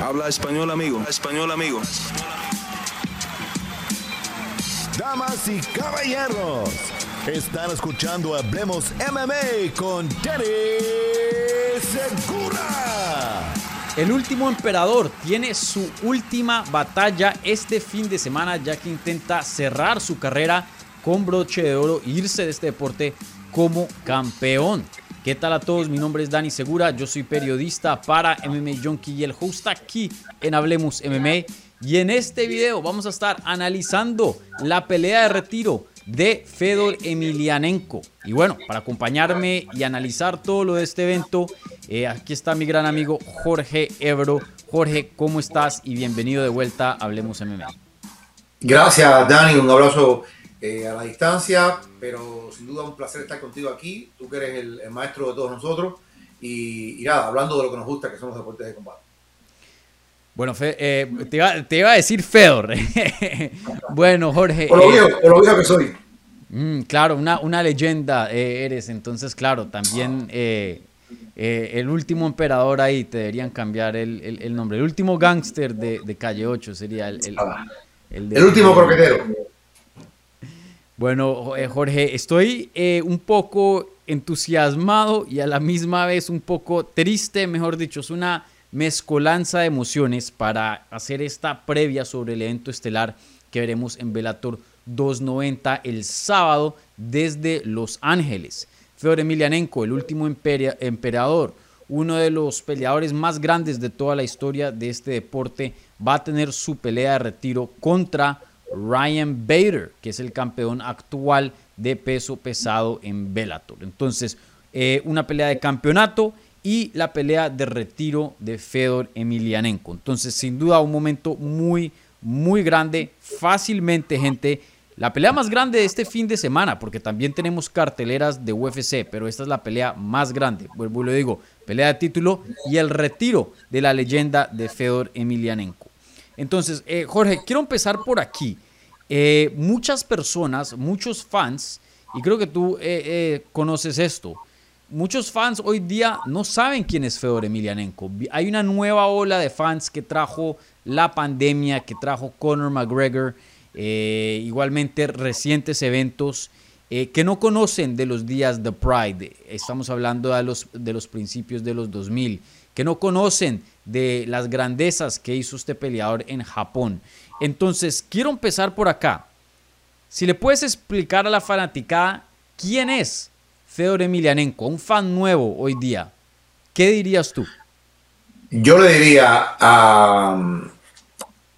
[0.00, 1.02] Habla español, amigo.
[1.08, 1.80] español, amigo.
[4.96, 6.70] Damas y caballeros,
[7.26, 10.44] están escuchando Hablemos MMA con Danny
[11.80, 13.52] Segura.
[13.96, 20.00] El último emperador tiene su última batalla este fin de semana ya que intenta cerrar
[20.00, 20.64] su carrera
[21.04, 23.14] con broche de oro e irse de este deporte
[23.50, 24.84] como campeón.
[25.24, 25.88] ¿Qué tal a todos?
[25.88, 30.10] Mi nombre es Dani Segura, yo soy periodista para MMA Junkie y el host aquí
[30.40, 31.44] en Hablemos MMA.
[31.80, 38.00] Y en este video vamos a estar analizando la pelea de retiro de Fedor Emelianenko.
[38.24, 41.46] Y bueno, para acompañarme y analizar todo lo de este evento,
[41.88, 44.40] eh, aquí está mi gran amigo Jorge Ebro.
[44.70, 45.80] Jorge, ¿cómo estás?
[45.82, 47.66] Y bienvenido de vuelta a Hablemos MMA.
[48.60, 49.58] Gracias, Dani.
[49.58, 50.24] Un abrazo
[50.60, 54.10] eh, a la distancia, pero sin duda un placer estar contigo aquí.
[54.18, 55.94] Tú que eres el, maestro de todos nosotros.
[56.40, 58.98] Y, nada, hablando de lo que nos gusta, que son los deportes de combate.
[60.34, 61.36] Bueno, eh, te,
[61.76, 62.74] iba, a decir Fedor.
[63.90, 64.66] bueno, Jorge.
[64.66, 65.96] Por lo, viejo, por lo viejo que soy.
[66.48, 68.88] Mm, claro, una, una leyenda eh, eres.
[68.88, 74.78] Entonces, claro, también el último emperador ahí te deberían cambiar el, el, nombre.
[74.78, 77.20] El último gángster de, de, Calle 8 sería el,
[78.10, 79.47] el, el último croquetero.
[80.98, 86.84] Bueno, eh, Jorge, estoy eh, un poco entusiasmado y a la misma vez un poco
[86.84, 92.72] triste, mejor dicho, es una mezcolanza de emociones para hacer esta previa sobre el evento
[92.72, 93.14] estelar
[93.52, 98.66] que veremos en Velator 290 el sábado desde Los Ángeles.
[98.96, 101.54] Fedor Emelianenko, el último emperador,
[101.88, 106.24] uno de los peleadores más grandes de toda la historia de este deporte, va a
[106.24, 108.42] tener su pelea de retiro contra
[108.74, 113.78] Ryan Bader, que es el campeón actual de peso pesado en Bellator.
[113.82, 114.36] Entonces,
[114.72, 119.92] eh, una pelea de campeonato y la pelea de retiro de Fedor Emelianenko.
[119.92, 123.10] Entonces, sin duda, un momento muy, muy grande.
[123.20, 124.60] Fácilmente, gente.
[124.96, 129.06] La pelea más grande de este fin de semana, porque también tenemos carteleras de UFC,
[129.08, 130.68] pero esta es la pelea más grande.
[130.74, 135.12] Vuelvo y lo digo, pelea de título y el retiro de la leyenda de Fedor
[135.14, 135.87] Emelianenko.
[136.38, 138.56] Entonces, eh, Jorge, quiero empezar por aquí.
[139.08, 141.80] Eh, muchas personas, muchos fans,
[142.14, 144.34] y creo que tú eh, conoces esto,
[144.88, 148.10] muchos fans hoy día no saben quién es Fedor Emelianenko.
[148.30, 153.34] Hay una nueva ola de fans que trajo la pandemia, que trajo Conor McGregor,
[153.74, 156.50] igualmente recientes eventos.
[156.88, 161.62] que no conocen de los días de Pride, estamos hablando de los, de los principios
[161.62, 162.40] de los 2000,
[162.72, 167.00] que no conocen de las grandezas que hizo este peleador en Japón.
[167.40, 169.26] Entonces, quiero empezar por acá.
[170.10, 172.24] Si le puedes explicar a la fanaticada
[172.56, 173.30] quién es
[173.66, 176.12] Fedor Emelianenko, un fan nuevo hoy día,
[176.74, 177.46] ¿qué dirías tú?
[178.50, 179.56] Yo le diría,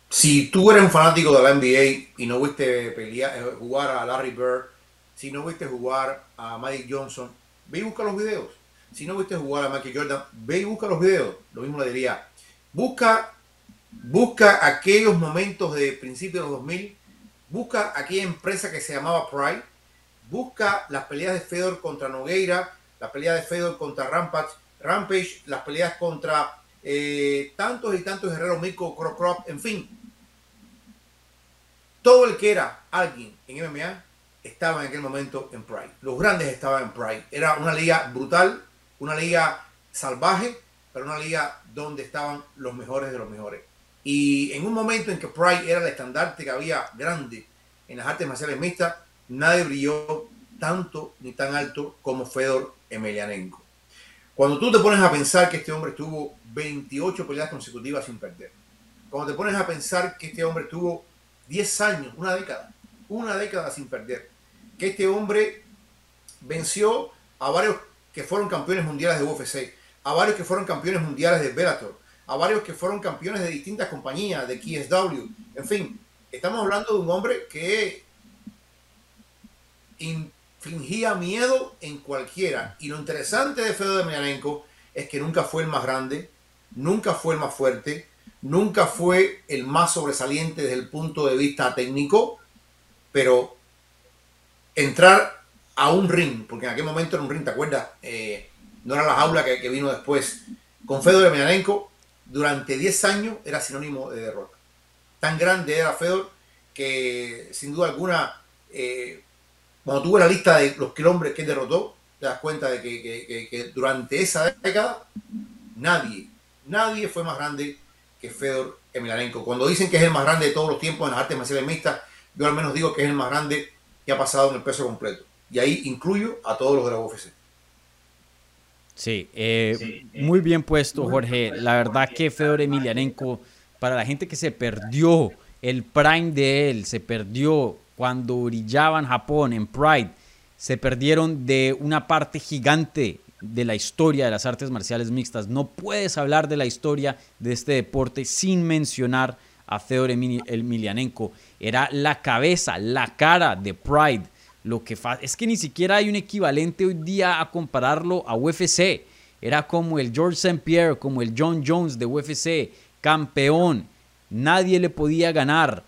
[0.08, 4.04] si tú eres un fanático de la NBA y no viste pelear, eh, jugar a
[4.04, 4.66] Larry Bird,
[5.16, 7.30] si no viste jugar a Mike Johnson,
[7.66, 8.59] ve y busca los videos.
[8.92, 11.36] Si no viste jugar a Michael Jordan, ve y busca los videos.
[11.52, 12.28] Lo mismo le diría.
[12.72, 13.32] Busca
[13.90, 16.96] busca aquellos momentos de principios de los 2000,
[17.48, 19.62] busca aquella empresa que se llamaba Pride,
[20.30, 24.50] busca las peleas de Fedor contra Nogueira, la pelea de Fedor contra Rampage,
[24.80, 29.98] Rampage las peleas contra eh, tantos y tantos guerreros, Mirko Crop, en fin.
[32.02, 34.04] Todo el que era alguien en MMA
[34.42, 35.90] estaba en aquel momento en Pride.
[36.00, 37.26] Los grandes estaban en Pride.
[37.30, 38.64] Era una liga brutal,
[39.00, 40.56] una liga salvaje,
[40.92, 43.62] pero una liga donde estaban los mejores de los mejores.
[44.04, 47.46] Y en un momento en que Pride era el estandarte que había grande
[47.88, 48.94] en las artes marciales mixtas,
[49.28, 50.28] nadie brilló
[50.58, 53.60] tanto ni tan alto como Fedor Emelianenko.
[54.34, 58.52] Cuando tú te pones a pensar que este hombre tuvo 28 peleas consecutivas sin perder,
[59.10, 61.04] cuando te pones a pensar que este hombre tuvo
[61.48, 62.72] 10 años, una década,
[63.08, 64.30] una década sin perder,
[64.78, 65.64] que este hombre
[66.40, 67.76] venció a varios
[68.12, 72.36] que fueron campeones mundiales de UFC, a varios que fueron campeones mundiales de Bellator, a
[72.36, 76.00] varios que fueron campeones de distintas compañías, de KSW, en fin,
[76.30, 78.04] estamos hablando de un hombre que
[79.98, 82.76] infligía miedo en cualquiera.
[82.78, 84.64] Y lo interesante de Fedor Emelianenko
[84.94, 86.30] es que nunca fue el más grande,
[86.74, 88.08] nunca fue el más fuerte,
[88.42, 92.38] nunca fue el más sobresaliente desde el punto de vista técnico,
[93.12, 93.56] pero
[94.74, 95.39] entrar
[95.80, 97.88] a un ring, porque en aquel momento era un ring, ¿te acuerdas?
[98.02, 98.50] Eh,
[98.84, 100.42] no era la jaula que, que, vino después.
[100.84, 101.90] Con Fedor Emelianenko
[102.26, 104.58] durante 10 años era sinónimo de derrota.
[105.20, 106.30] Tan grande era Fedor
[106.74, 109.24] que sin duda alguna, eh,
[109.82, 114.20] cuando tuve la lista de los hombres que derrotó, te das cuenta de que, durante
[114.20, 115.08] esa década
[115.76, 116.28] nadie,
[116.66, 117.78] nadie fue más grande
[118.20, 119.46] que Fedor Emelianenko.
[119.46, 121.66] Cuando dicen que es el más grande de todos los tiempos en las artes marciales
[121.66, 122.02] mixtas,
[122.34, 123.72] yo al menos digo que es el más grande
[124.04, 125.29] que ha pasado en el peso completo.
[125.50, 127.32] Y ahí incluyo a todos los de la UFC.
[128.94, 131.52] Sí, eh, muy bien puesto, Jorge.
[131.56, 133.40] La verdad que Fedor Emelianenko,
[133.78, 135.32] para la gente que se perdió
[135.62, 140.10] el prime de él, se perdió cuando brillaba en Japón, en Pride,
[140.56, 145.48] se perdieron de una parte gigante de la historia de las artes marciales mixtas.
[145.48, 151.32] No puedes hablar de la historia de este deporte sin mencionar a Fedor Emelianenko.
[151.58, 154.24] Era la cabeza, la cara de Pride.
[154.62, 159.02] Lo que es que ni siquiera hay un equivalente hoy día a compararlo a UFC.
[159.40, 160.58] Era como el George St.
[160.58, 162.70] Pierre, como el John Jones de UFC,
[163.00, 163.86] campeón.
[164.28, 165.82] Nadie le podía ganar.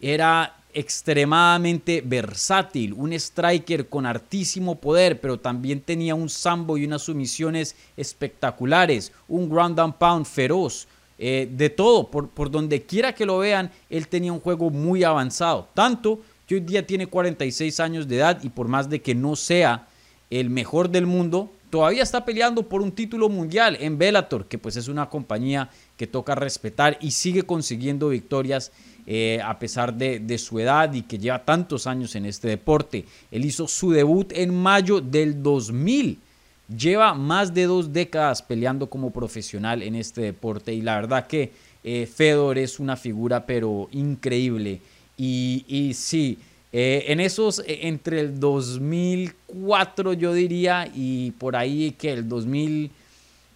[0.00, 7.02] Era extremadamente versátil, un striker con hartísimo poder, pero también tenía un sambo y unas
[7.02, 10.86] sumisiones espectaculares, un ground and pound feroz,
[11.18, 15.04] eh, de todo, por, por donde quiera que lo vean, él tenía un juego muy
[15.04, 16.20] avanzado, tanto
[16.54, 19.86] hoy día tiene 46 años de edad y por más de que no sea
[20.30, 24.76] el mejor del mundo, todavía está peleando por un título mundial en Bellator, que pues
[24.76, 28.72] es una compañía que toca respetar y sigue consiguiendo victorias
[29.06, 33.06] eh, a pesar de, su edad y que lleva tantos años en este deporte.
[33.30, 36.18] Él hizo su debut en mayo del 2000.
[36.76, 41.50] Lleva más de dos décadas peleando como profesional en este deporte y la verdad que
[41.82, 44.80] eh, Fedor es una figura pero increíble.
[45.22, 46.38] Y, y sí,
[46.72, 52.90] eh, en esos, entre el 2004 yo diría y por ahí que el 2000,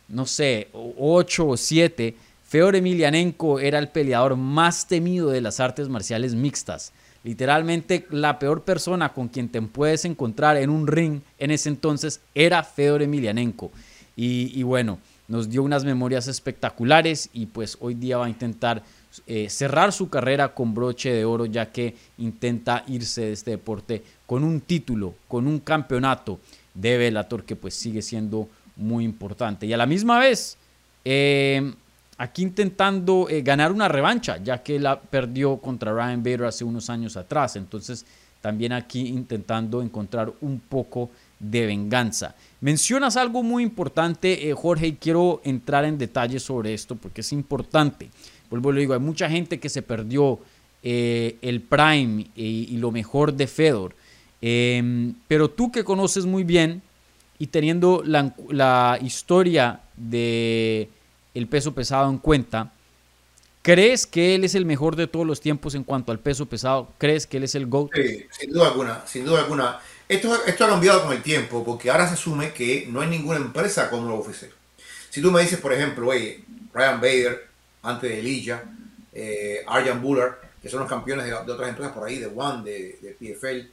[0.09, 2.17] no sé, 8 o 7,
[2.47, 6.93] Feor Emelianenko era el peleador más temido de las artes marciales mixtas.
[7.23, 12.21] Literalmente la peor persona con quien te puedes encontrar en un ring en ese entonces
[12.35, 13.73] era Fedor Emelianenko.
[14.17, 18.83] Y, bueno, nos dio unas memorias espectaculares y pues hoy día va a intentar
[19.27, 24.03] eh, cerrar su carrera con broche de oro ya que intenta irse de este deporte
[24.27, 26.41] con un título, con un campeonato
[26.75, 29.67] de Bellator que pues sigue siendo muy importante.
[29.67, 30.57] Y a la misma vez,
[31.05, 31.73] eh,
[32.19, 36.91] aquí intentando eh, ganar una revancha, ya que la perdió contra Ryan Bader hace unos
[36.91, 37.57] años atrás.
[37.57, 38.05] Entonces,
[38.41, 42.35] también aquí intentando encontrar un poco de venganza.
[42.61, 47.33] Mencionas algo muy importante, eh, Jorge, y quiero entrar en detalle sobre esto porque es
[47.33, 48.11] importante.
[48.51, 50.39] Vuelvo y lo digo, hay mucha gente que se perdió
[50.83, 53.95] eh, el Prime y, lo mejor de Fedor.
[54.41, 56.83] Em, pero tú que conoces muy bien
[57.39, 60.89] y teniendo la historia de
[61.35, 62.73] el peso pesado en cuenta.
[63.63, 66.93] ¿Crees que él es el mejor de todos los tiempos en cuanto al peso pesado?
[66.99, 67.91] ¿Crees que él es el GOAT?
[67.95, 69.81] Sí, sin duda alguna, sin duda alguna.
[70.07, 73.89] Esto, ha cambiado con el tiempo, porque ahora se asume que no hay ninguna empresa
[73.89, 74.51] como lo UFC.
[75.09, 76.45] Si tú me dices, por ejemplo, oye,
[76.75, 77.49] Ryan Bader,
[77.85, 78.65] antes de Elijah,
[79.13, 83.17] eh, Arjan Buller, que son los campeones de, otras empresas por ahí, de One, de,
[83.19, 83.71] PFL,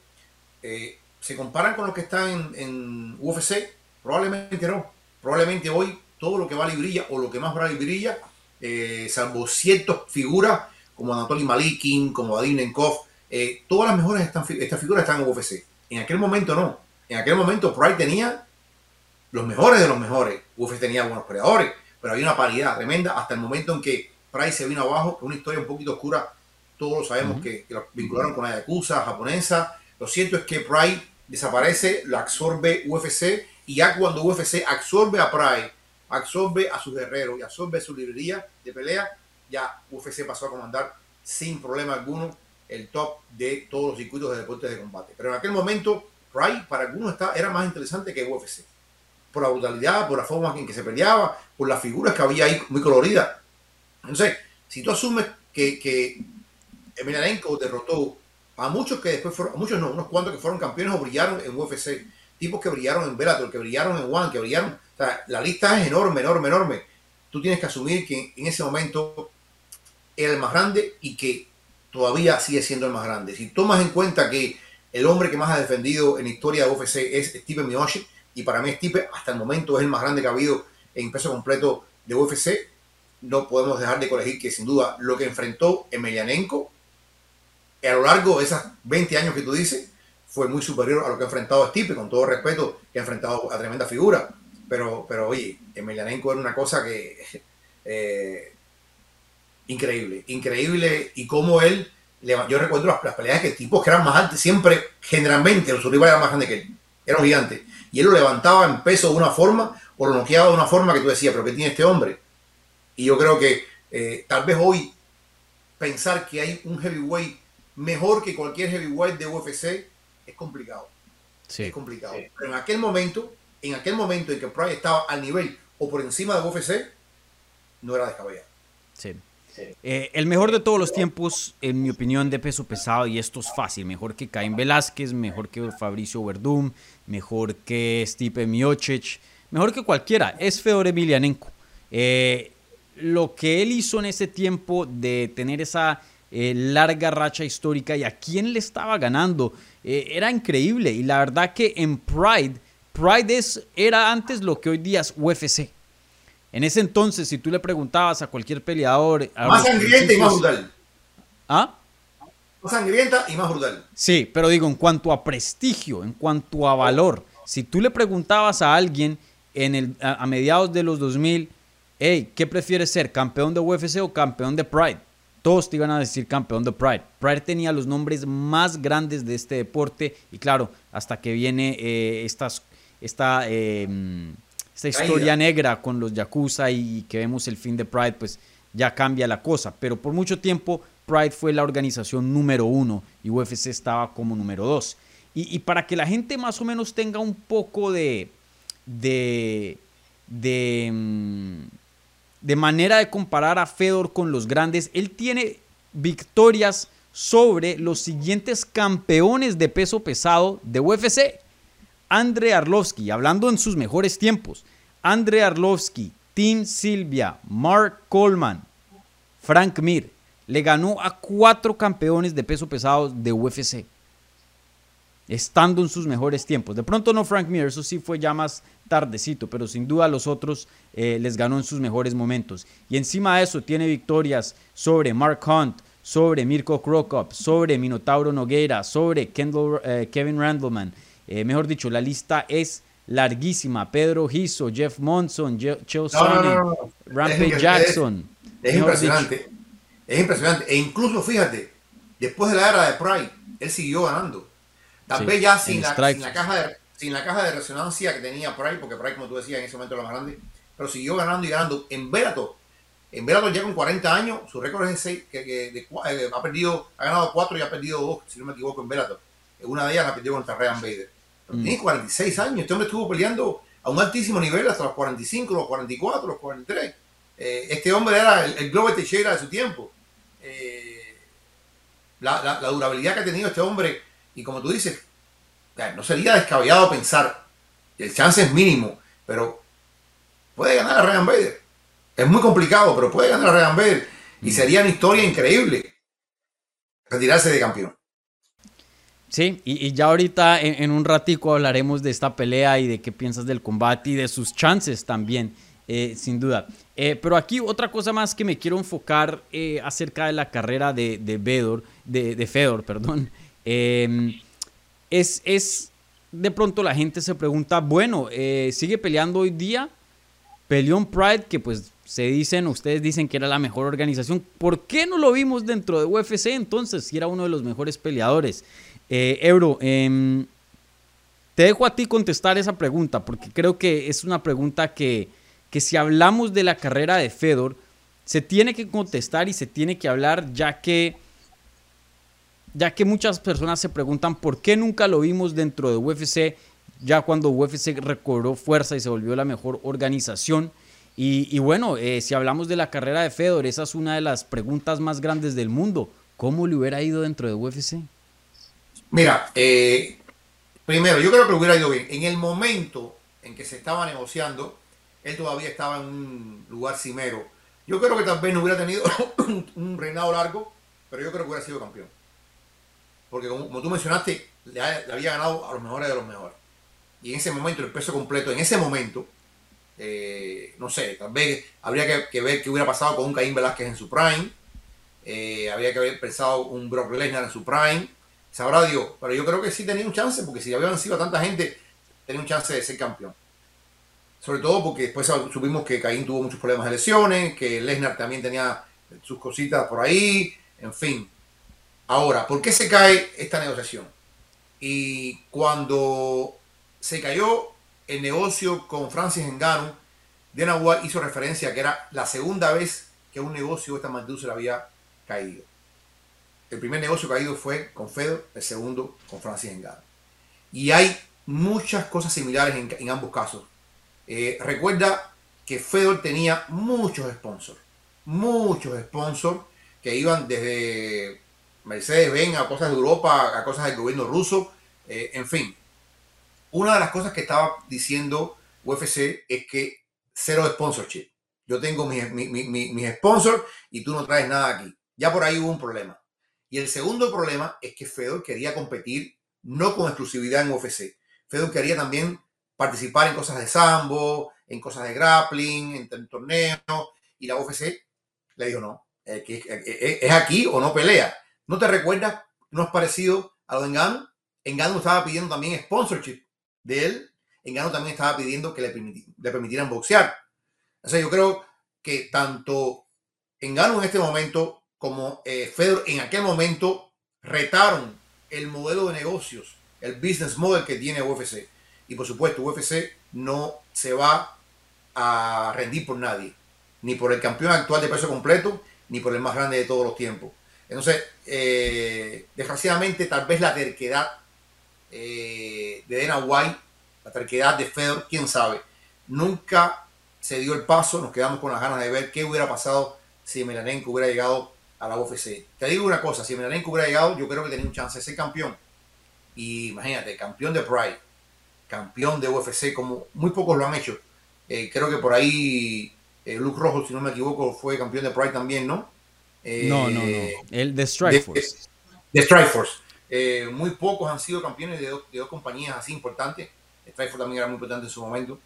[0.62, 3.70] eh, ¿se comparan con los que están en, en UFC?
[4.02, 4.92] Probablemente no.
[5.20, 8.16] Probablemente hoy todo lo que vale y brilla o lo que más vale y brilla,
[8.60, 10.62] eh, salvo ciertas figuras
[10.94, 15.28] como Anatoly Malikin, como Vadim Nenkov, eh, todas las mejores están, estas figuras están en
[15.28, 15.64] UFC.
[15.90, 16.78] En aquel momento no.
[17.08, 18.46] En aquel momento Pride tenía
[19.32, 20.40] los mejores de los mejores.
[20.56, 24.52] UFC tenía buenos peleadores, pero había una paridad tremenda hasta el momento en que Pride
[24.52, 26.32] se vino abajo, una historia un poquito oscura.
[26.76, 29.78] Todos sabemos que, lo vincularon con la Yakuza japonesa.
[30.00, 35.30] Lo cierto es que Pride desaparece, lo absorbe UFC y ya cuando UFC absorbe a
[35.30, 35.72] Pride
[36.08, 39.16] absorbe a sus guerreros y absorbe su librería de pelea,
[39.48, 42.36] ya UFC pasó a comandar sin problema alguno
[42.68, 45.14] el top de todos los circuitos de deportes de combate.
[45.16, 48.64] Pero en aquel momento, Pride para algunos era más interesante que UFC.
[49.32, 52.44] Por la brutalidad, por la forma en que se peleaba, por las figuras que había
[52.44, 53.28] ahí muy coloridas.
[54.02, 54.36] Entonces,
[54.68, 56.20] si tú asumes que, que
[56.96, 58.16] Emelianenko derrotó
[58.56, 61.40] a muchos que después fueron, a muchos no, unos cuantos que fueron campeones o brillaron
[61.40, 62.06] en UFC,
[62.38, 64.78] tipos que brillaron en Bellator, que brillaron en One, que brillaron
[65.28, 66.82] la lista es enorme, enorme, enorme.
[67.30, 69.30] Tú tienes que asumir que en ese momento
[70.16, 71.48] era el más grande y que
[71.90, 73.34] todavía sigue siendo el más grande.
[73.34, 74.58] Si tomas en cuenta que
[74.92, 78.42] el hombre que más ha defendido en la historia de UFC es Steve Miocic, y
[78.42, 81.30] para mí Steve hasta el momento es el más grande que ha habido en peso
[81.30, 82.68] completo de UFC,
[83.22, 86.70] no podemos dejar de colegir que sin duda lo que enfrentó Emelianenko
[87.82, 89.92] a lo largo de esos 20 años que tú dices
[90.32, 93.52] fue muy superior a lo que ha enfrentado Stipe, con todo respeto, que ha enfrentado
[93.52, 94.30] a tremenda figura.
[94.66, 97.18] Pero, pero oye, Emelianenko era una cosa que.
[97.84, 98.54] Eh,
[99.66, 101.10] increíble, increíble.
[101.16, 101.90] Y como él.
[102.22, 106.20] Yo recuerdo las, peleas que tipos que eran más altos, siempre, generalmente, los rivales eran
[106.20, 106.76] más grandes que él.
[107.04, 107.64] Era un gigante.
[107.92, 110.92] Y él lo levantaba en peso de una forma, o lo noqueaba de una forma
[110.94, 112.18] que tú decías, pero ¿qué tiene este hombre?
[112.96, 114.94] Y yo creo que Eh, tal vez hoy
[115.76, 117.38] pensar que hay un heavyweight
[117.76, 119.86] mejor que cualquier heavyweight de UFC
[120.26, 120.88] es complicado.
[121.46, 121.64] Sí.
[121.64, 122.14] Es complicado.
[122.38, 126.00] Pero en aquel momento, en aquel momento en que Pride estaba al nivel o por
[126.00, 126.90] encima de UFC,
[127.82, 128.46] no era descabellado.
[128.94, 129.14] Sí.
[129.82, 133.40] Eh, el mejor de todos los tiempos, en mi opinión, de peso pesado, y esto
[133.40, 136.70] es fácil, mejor que Caín Velázquez, mejor que Fabricio Verdum,
[137.06, 141.50] mejor que Stipe Miocic, mejor que cualquiera, es Fedor Emelianenko.
[141.90, 142.52] Eh,
[142.96, 148.04] lo que él hizo en ese tiempo de tener esa eh, larga racha histórica y
[148.04, 149.52] a quién le estaba ganando,
[149.84, 150.92] era increíble.
[150.92, 152.54] Y la verdad que en Pride,
[152.92, 155.70] Pride es, era antes lo que hoy día es UFC.
[156.52, 159.30] En ese entonces, si tú le preguntabas a cualquier peleador...
[159.34, 160.70] a Más sangrienta y más brutal.
[161.48, 161.74] ¿Ah?
[162.60, 163.86] Más sangrienta y más brutal.
[163.94, 168.60] Sí, pero digo, en cuanto a prestigio, en cuanto a valor, si tú le preguntabas
[168.60, 169.18] a alguien
[169.54, 171.48] en el, a, a mediados de los 2000,
[171.98, 174.98] hey, ¿qué prefieres ser, campeón de UFC o campeón de Pride?
[175.40, 177.02] Todos te iban a decir campeón de Pride.
[177.18, 182.24] Pride tenía los nombres más grandes de este deporte y claro, hasta que viene eh,
[182.24, 182.62] estas,
[183.00, 183.88] esta, eh,
[184.74, 185.36] esta historia Caída.
[185.36, 188.38] negra con los Yakuza y que vemos el fin de Pride, pues
[188.72, 189.74] ya cambia la cosa.
[189.78, 194.64] Pero por mucho tiempo Pride fue la organización número uno y UFC estaba como número
[194.64, 194.96] dos.
[195.34, 198.28] Y, y para que la gente más o menos tenga un poco de,
[198.86, 199.78] de,
[200.26, 201.62] de, mm,
[202.40, 205.58] de manera de comparar a Fedor con los grandes, él tiene
[205.92, 211.41] victorias sobre los siguientes campeones de peso pesado de UFC.
[212.14, 214.66] Andre Arlovsky, hablando en sus mejores tiempos,
[215.00, 218.62] Andre Arlovsky, Tim Silvia, Mark Coleman,
[219.40, 220.10] Frank Mir,
[220.46, 223.86] le ganó a cuatro campeones de peso pesado de UFC,
[225.26, 226.76] estando en sus mejores tiempos.
[226.76, 230.26] De pronto no Frank Mir, eso sí fue ya más tardecito, pero sin duda los
[230.26, 232.66] otros eh, les ganó en sus mejores momentos.
[232.90, 238.84] Y encima de eso tiene victorias sobre Mark Hunt, sobre Mirko Krokop, sobre Minotauro Nogueira,
[238.84, 240.92] sobre Kendall, eh, Kevin Randleman.
[241.34, 243.90] Eh, mejor dicho, la lista es larguísima.
[243.90, 245.78] Pedro Giso, Jeff Monson, Chael
[246.12, 246.76] No.
[247.06, 248.28] Rampage Jackson.
[248.62, 249.48] Es impresionante.
[250.06, 250.66] Es impresionante.
[250.70, 251.72] E incluso, fíjate,
[252.20, 254.46] después de la era de Pride, él siguió ganando.
[255.06, 258.12] Tal Sí, vez ya sin la, sin, la caja de, sin la caja de resonancia
[258.14, 260.38] que tenía Pride, porque Pride, como tú decías, en ese momento era más grande,
[260.76, 261.86] pero siguió ganando y ganando.
[261.88, 262.56] En Bellator,
[263.10, 266.12] en Bellator ya con 40 años, su récord es de 6, que, que de cua-
[266.12, 268.88] eh, ha perdido, ha ganado 4 y ha perdido 2, si no me equivoco, en
[268.88, 269.18] Bellator.
[269.62, 271.10] Una de ellas la perdió contra Ryan Bader.
[271.56, 271.62] Mm.
[271.62, 275.66] tiene 46 años, este hombre estuvo peleando a un altísimo nivel hasta los 45, los
[275.66, 276.94] 44, los 43.
[277.38, 279.92] Eh, este hombre era el, el Glover Teixeira de su tiempo.
[280.40, 281.18] Eh,
[282.20, 284.00] la, la- la durabilidad que ha tenido este hombre,
[284.34, 285.02] y como tú dices,
[285.96, 287.44] no sería descabellado pensar,
[287.98, 289.62] el chance es mínimo, pero
[290.54, 291.60] puede ganar a Ryan Bader.
[292.16, 294.08] Es muy complicado, pero puede ganar a Ryan Bader.
[294.42, 295.94] Y sería una historia increíble
[297.08, 297.96] retirarse de campeón.
[299.32, 303.46] Sí, y, ya ahorita en, un ratico hablaremos de esta pelea y de qué piensas
[303.46, 305.54] del combate y de sus chances también,
[305.88, 306.66] eh, sin duda.
[306.96, 310.92] Eh, pero aquí otra cosa más que me quiero enfocar eh, acerca de la carrera
[310.92, 313.30] de, de Fedor, de, de Fedor, perdón,
[313.64, 314.38] eh,
[315.08, 315.90] es, es
[316.30, 318.28] de pronto la gente se pregunta, bueno,
[318.70, 319.88] sigue peleando hoy día,
[320.68, 324.44] peleó en Pride, que pues se dicen, ustedes dicen que era la mejor organización.
[324.58, 327.96] ¿Por qué no lo vimos dentro de UFC entonces si era uno de los mejores
[327.96, 328.64] peleadores?
[329.14, 330.46] Eh, Euro, em,
[331.54, 335.28] te dejo a ti contestar esa pregunta porque creo que es una pregunta que,
[335.68, 337.76] que si hablamos de la carrera de Fedor,
[338.24, 341.16] se tiene que contestar y se tiene que hablar ya que
[342.72, 346.56] ya que muchas personas se preguntan por qué nunca lo vimos dentro de UFC,
[347.02, 350.72] ya cuando UFC recobró fuerza y se volvió la mejor organización.
[351.18, 354.22] Y, y bueno, eh, si hablamos de la carrera de Fedor, esa es una de
[354.22, 356.08] las preguntas más grandes del mundo.
[356.38, 358.00] ¿Cómo le hubiera ido dentro de UFC?
[359.12, 360.18] Mira, eh,
[360.86, 362.06] primero, yo creo que hubiera ido bien.
[362.10, 364.78] En el momento en que se estaba negociando,
[365.24, 367.46] él todavía estaba en un lugar cimero.
[367.86, 369.04] Yo creo que tal vez no hubiera tenido
[369.76, 370.72] un, reinado largo,
[371.10, 372.08] pero yo creo que hubiera sido campeón.
[373.30, 376.56] Porque como, tú mencionaste, le, ha- le había ganado a los mejores de los mejores.
[377.22, 379.26] Y en ese momento, el peso completo, en ese momento,
[379.98, 383.54] eh, no sé, tal vez habría que, que ver qué hubiera pasado con un Caín
[383.54, 384.50] Velázquez en su prime.
[385.24, 388.08] Eh, habría que haber pensado un Brock Lesnar en su prime.
[388.52, 389.08] Sabrá Dios.
[389.20, 391.80] Pero yo creo que sí tenía un chance, porque si había vencido a tanta gente,
[392.26, 393.34] tenía un chance de ser campeón.
[394.38, 398.42] Sobre todo porque después supimos que Caín tuvo muchos problemas de lesiones, que Lesnar también
[398.42, 398.84] tenía
[399.22, 401.28] sus cositas por ahí, en fin.
[402.08, 404.06] Ahora, ¿por qué se cae esta negociación?
[404.80, 406.56] Y cuando
[407.00, 407.70] se cayó
[408.08, 409.94] el negocio con Francis Ngannou,
[410.52, 414.08] Dana White hizo referencia a que era la segunda vez que un negocio de esta
[414.08, 414.88] magnitud se había
[415.26, 415.62] caído.
[416.72, 420.00] El primer negocio caído fue con Fedor, el segundo con Francis Ngannou.
[420.72, 421.14] Y hay
[421.44, 423.64] muchas cosas similares en, ambos casos.
[424.26, 425.34] Eh, recuerda
[425.66, 427.78] que Fedor tenía muchos sponsors,
[428.24, 429.60] muchos sponsors
[430.00, 431.42] que iban desde
[431.84, 434.72] Mercedes-Benz a cosas de Europa, a cosas del gobierno ruso,
[435.06, 435.76] eh, en fin.
[436.70, 441.30] Una de las cosas que estaba diciendo UFC es que cero sponsorship.
[441.66, 444.96] Yo tengo mis, mis, sponsors y tú no traes nada aquí.
[445.18, 446.21] Ya por ahí hubo un problema.
[446.72, 451.18] Y el segundo problema es que Fedor quería competir no con exclusividad en UFC.
[451.46, 452.40] Fedor quería también
[452.78, 456.80] participar en cosas de sambo, en cosas de grappling, en, torneos,
[457.38, 458.06] y la UFC
[458.56, 461.36] le dijo no, eh, eh, eh, es aquí o no pelea.
[461.66, 462.40] ¿No te recuerdas?
[462.70, 464.30] ¿No es parecido a lo de Engano?
[464.64, 466.42] Engano estaba pidiendo también sponsorship
[466.84, 467.34] de él.
[467.64, 470.34] Engano también estaba pidiendo que le, le permitieran boxear.
[471.02, 471.66] O sea, yo creo
[472.00, 473.08] que tanto
[473.60, 475.42] Engano en este momento como
[475.74, 477.10] Fedor en aquel momento
[477.42, 478.16] retaron
[478.50, 481.66] el modelo de negocios, el business model que tiene UFC.
[482.06, 484.56] Y por supuesto, UFC no se va
[485.16, 486.54] a rendir por nadie,
[487.02, 490.06] ni por el campeón actual de peso completo, ni por el más grande de todos
[490.06, 490.52] los tiempos.
[490.88, 494.30] Entonces, eh, desgraciadamente, tal vez la terquedad
[495.10, 496.76] eh, de Dana White,
[497.24, 498.80] la terquedad de Fedor, quién sabe,
[499.26, 500.06] nunca
[500.38, 503.64] se dio el paso, nos quedamos con las ganas de ver qué hubiera pasado si
[503.64, 504.71] Melanenko hubiera llegado
[505.02, 505.66] a la UFC.
[505.78, 508.24] Te digo una cosa, si Melanenko hubiera llegado, yo creo que tenía un chance de
[508.24, 508.76] ser campeón.
[509.56, 511.18] Y imagínate, campeón de Pride,
[511.88, 514.16] campeón de UFC, como muy pocos lo han hecho.
[514.68, 518.30] Eh, creo que por ahí eh, Luke Rojo, si no me equivoco, fue campeón de
[518.30, 519.10] Pride también, ¿no?
[519.64, 520.48] Eh, no, no, no.
[520.70, 521.78] El de Strikeforce.
[522.32, 522.92] De, Strikeforce.
[523.72, 526.68] muy pocos han sido campeones de dos, compañías así importantes.
[527.02, 528.56] Strikeforce también era muy importante en su momento.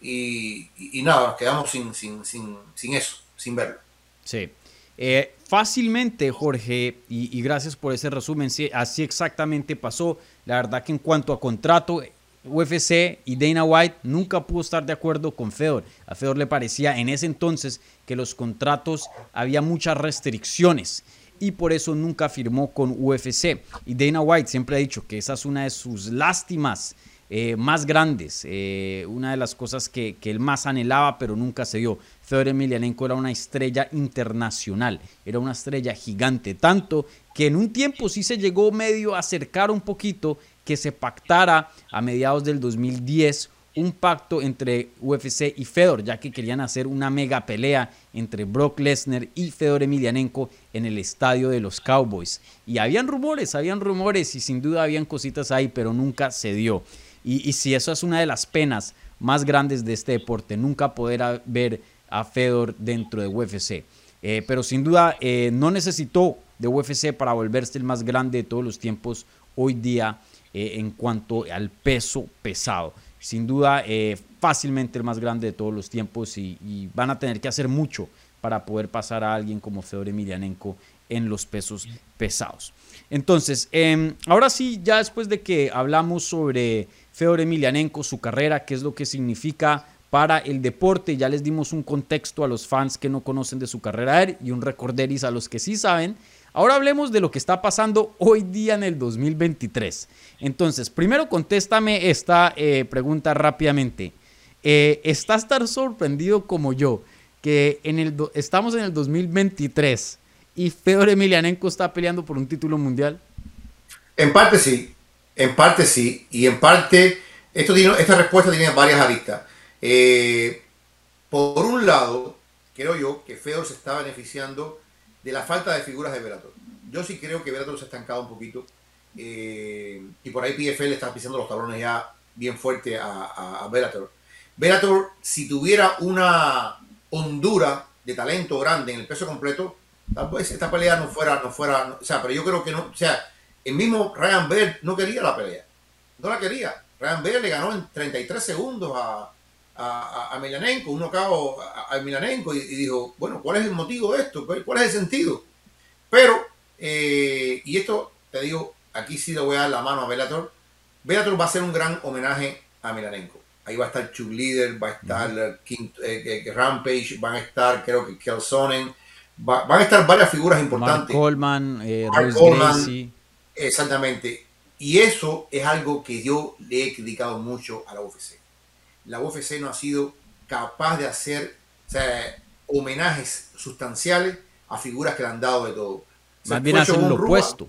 [0.00, 3.78] Y, nada, nos quedamos sin, sin, sin, sin eso, sin verlo.
[4.24, 4.48] Sí.
[5.46, 10.18] Fácilmente, Jorge, y, gracias por ese resumen, sí, así exactamente pasó.
[10.44, 12.02] La verdad que en cuanto a contrato,
[12.44, 15.84] UFC y Dana White nunca pudo estar de acuerdo con Fedor.
[16.06, 21.04] A Fedor le parecía en ese entonces que los contratos había muchas restricciones
[21.38, 23.60] y por eso nunca firmó con UFC.
[23.84, 26.94] Y Dana White siempre ha dicho que esa es una de sus lástimas
[27.28, 31.78] eh, más grandes, eh, una de las cosas que, él más anhelaba pero nunca se
[31.78, 31.98] dio.
[32.30, 38.08] Fedor Emelianenko era una estrella internacional, era una estrella gigante, tanto que en un tiempo
[38.08, 43.50] sí se llegó medio a acercar un poquito que se pactara a mediados del 2010
[43.74, 48.78] un pacto entre UFC y Fedor, ya que querían hacer una mega pelea entre Brock
[48.78, 52.40] Lesnar y Fedor Emelianenko en el estadio de los Cowboys.
[52.64, 56.84] Y habían rumores, habían rumores y sin duda habían cositas ahí, pero nunca se dio.
[57.24, 61.42] Y, si eso es una de las penas más grandes de este deporte, nunca poder
[61.44, 61.80] ver
[62.10, 63.84] a Fedor dentro de UFC.
[64.22, 68.44] Eh, pero sin duda eh, no necesitó de UFC para volverse el más grande de
[68.44, 69.24] todos los tiempos
[69.56, 70.20] hoy día
[70.52, 72.92] eh, en cuanto al peso pesado.
[73.18, 73.84] Sin duda,
[74.40, 78.08] fácilmente el más grande de todos los tiempos y, van a tener que hacer mucho
[78.40, 80.74] para poder pasar a alguien como Fedor Emelianenko
[81.10, 82.72] en los pesos pesados.
[83.10, 88.72] Entonces, em, ahora sí, ya después de que hablamos sobre Fedor Emelianenko, su carrera, qué
[88.72, 92.98] es lo que significa para el deporte, ya les dimos un contexto a los fans
[92.98, 96.16] que no conocen de su carrera y un recorderis a los que sí saben.
[96.52, 100.08] Ahora hablemos de lo que está pasando hoy día en el 2023.
[100.40, 104.12] Entonces, primero contéstame esta eh, pregunta rápidamente.
[104.64, 107.02] Eh, ¿Estás tan sorprendido como yo
[107.40, 110.18] que en el estamos en el 2023
[110.56, 113.20] y Fedor Emelianenko está peleando por un título mundial?
[114.16, 114.92] En parte sí,
[115.36, 117.18] en parte sí, y en parte
[117.54, 119.42] esto esta respuesta tiene varias aristas.
[119.82, 120.62] Eh,
[121.28, 122.36] por un lado,
[122.74, 124.80] creo yo que Fedor se está beneficiando
[125.22, 126.52] de la falta de figuras de Velator.
[126.90, 128.66] Yo sí creo que Velator se ha estancado un poquito
[129.16, 134.10] eh, y por ahí PFL está pisando los talones ya bien fuerte a, Bellator.
[134.56, 136.78] Bellator, si tuviera una
[137.10, 139.76] hondura de talento grande en el peso completo,
[140.14, 142.90] tal vez esta pelea no fuera, no fuera, o sea, pero yo creo que no,
[142.92, 143.30] o sea,
[143.64, 145.64] el mismo Ryan Bell no quería la pelea,
[146.18, 146.82] no la quería.
[146.98, 149.30] Ryan Bell le ganó en 33 segundos a,
[149.80, 154.12] a, a Milanenko, un knockout a, a Milanenko y, dijo, bueno, ¿cuál es el motivo
[154.12, 154.46] de esto?
[154.46, 155.42] ¿Cuál es el sentido?
[156.10, 156.46] Pero,
[156.78, 160.52] eh, y esto te digo, aquí sí le voy a dar la mano a Bellator.
[161.02, 163.40] Bellator va a ser un gran homenaje a Milanenko.
[163.64, 167.38] Ahí va a estar Chuck Leader, va a estar King, eh, eh, Rampage, van a
[167.38, 168.92] estar, creo que Kelsonen,
[169.48, 171.14] va, van a estar varias figuras importantes.
[171.14, 173.12] Mark Coleman, eh, Coleman,
[173.54, 174.46] Exactamente.
[174.78, 178.39] Y eso es algo que yo le he criticado mucho a la UFC
[179.04, 180.14] la UFC no ha sido
[180.46, 186.04] capaz de hacer, o sea, homenajes sustanciales a figuras que le han dado de todo.
[186.42, 187.68] Se Más bien fue hacen Shogun lo Rua, opuesto.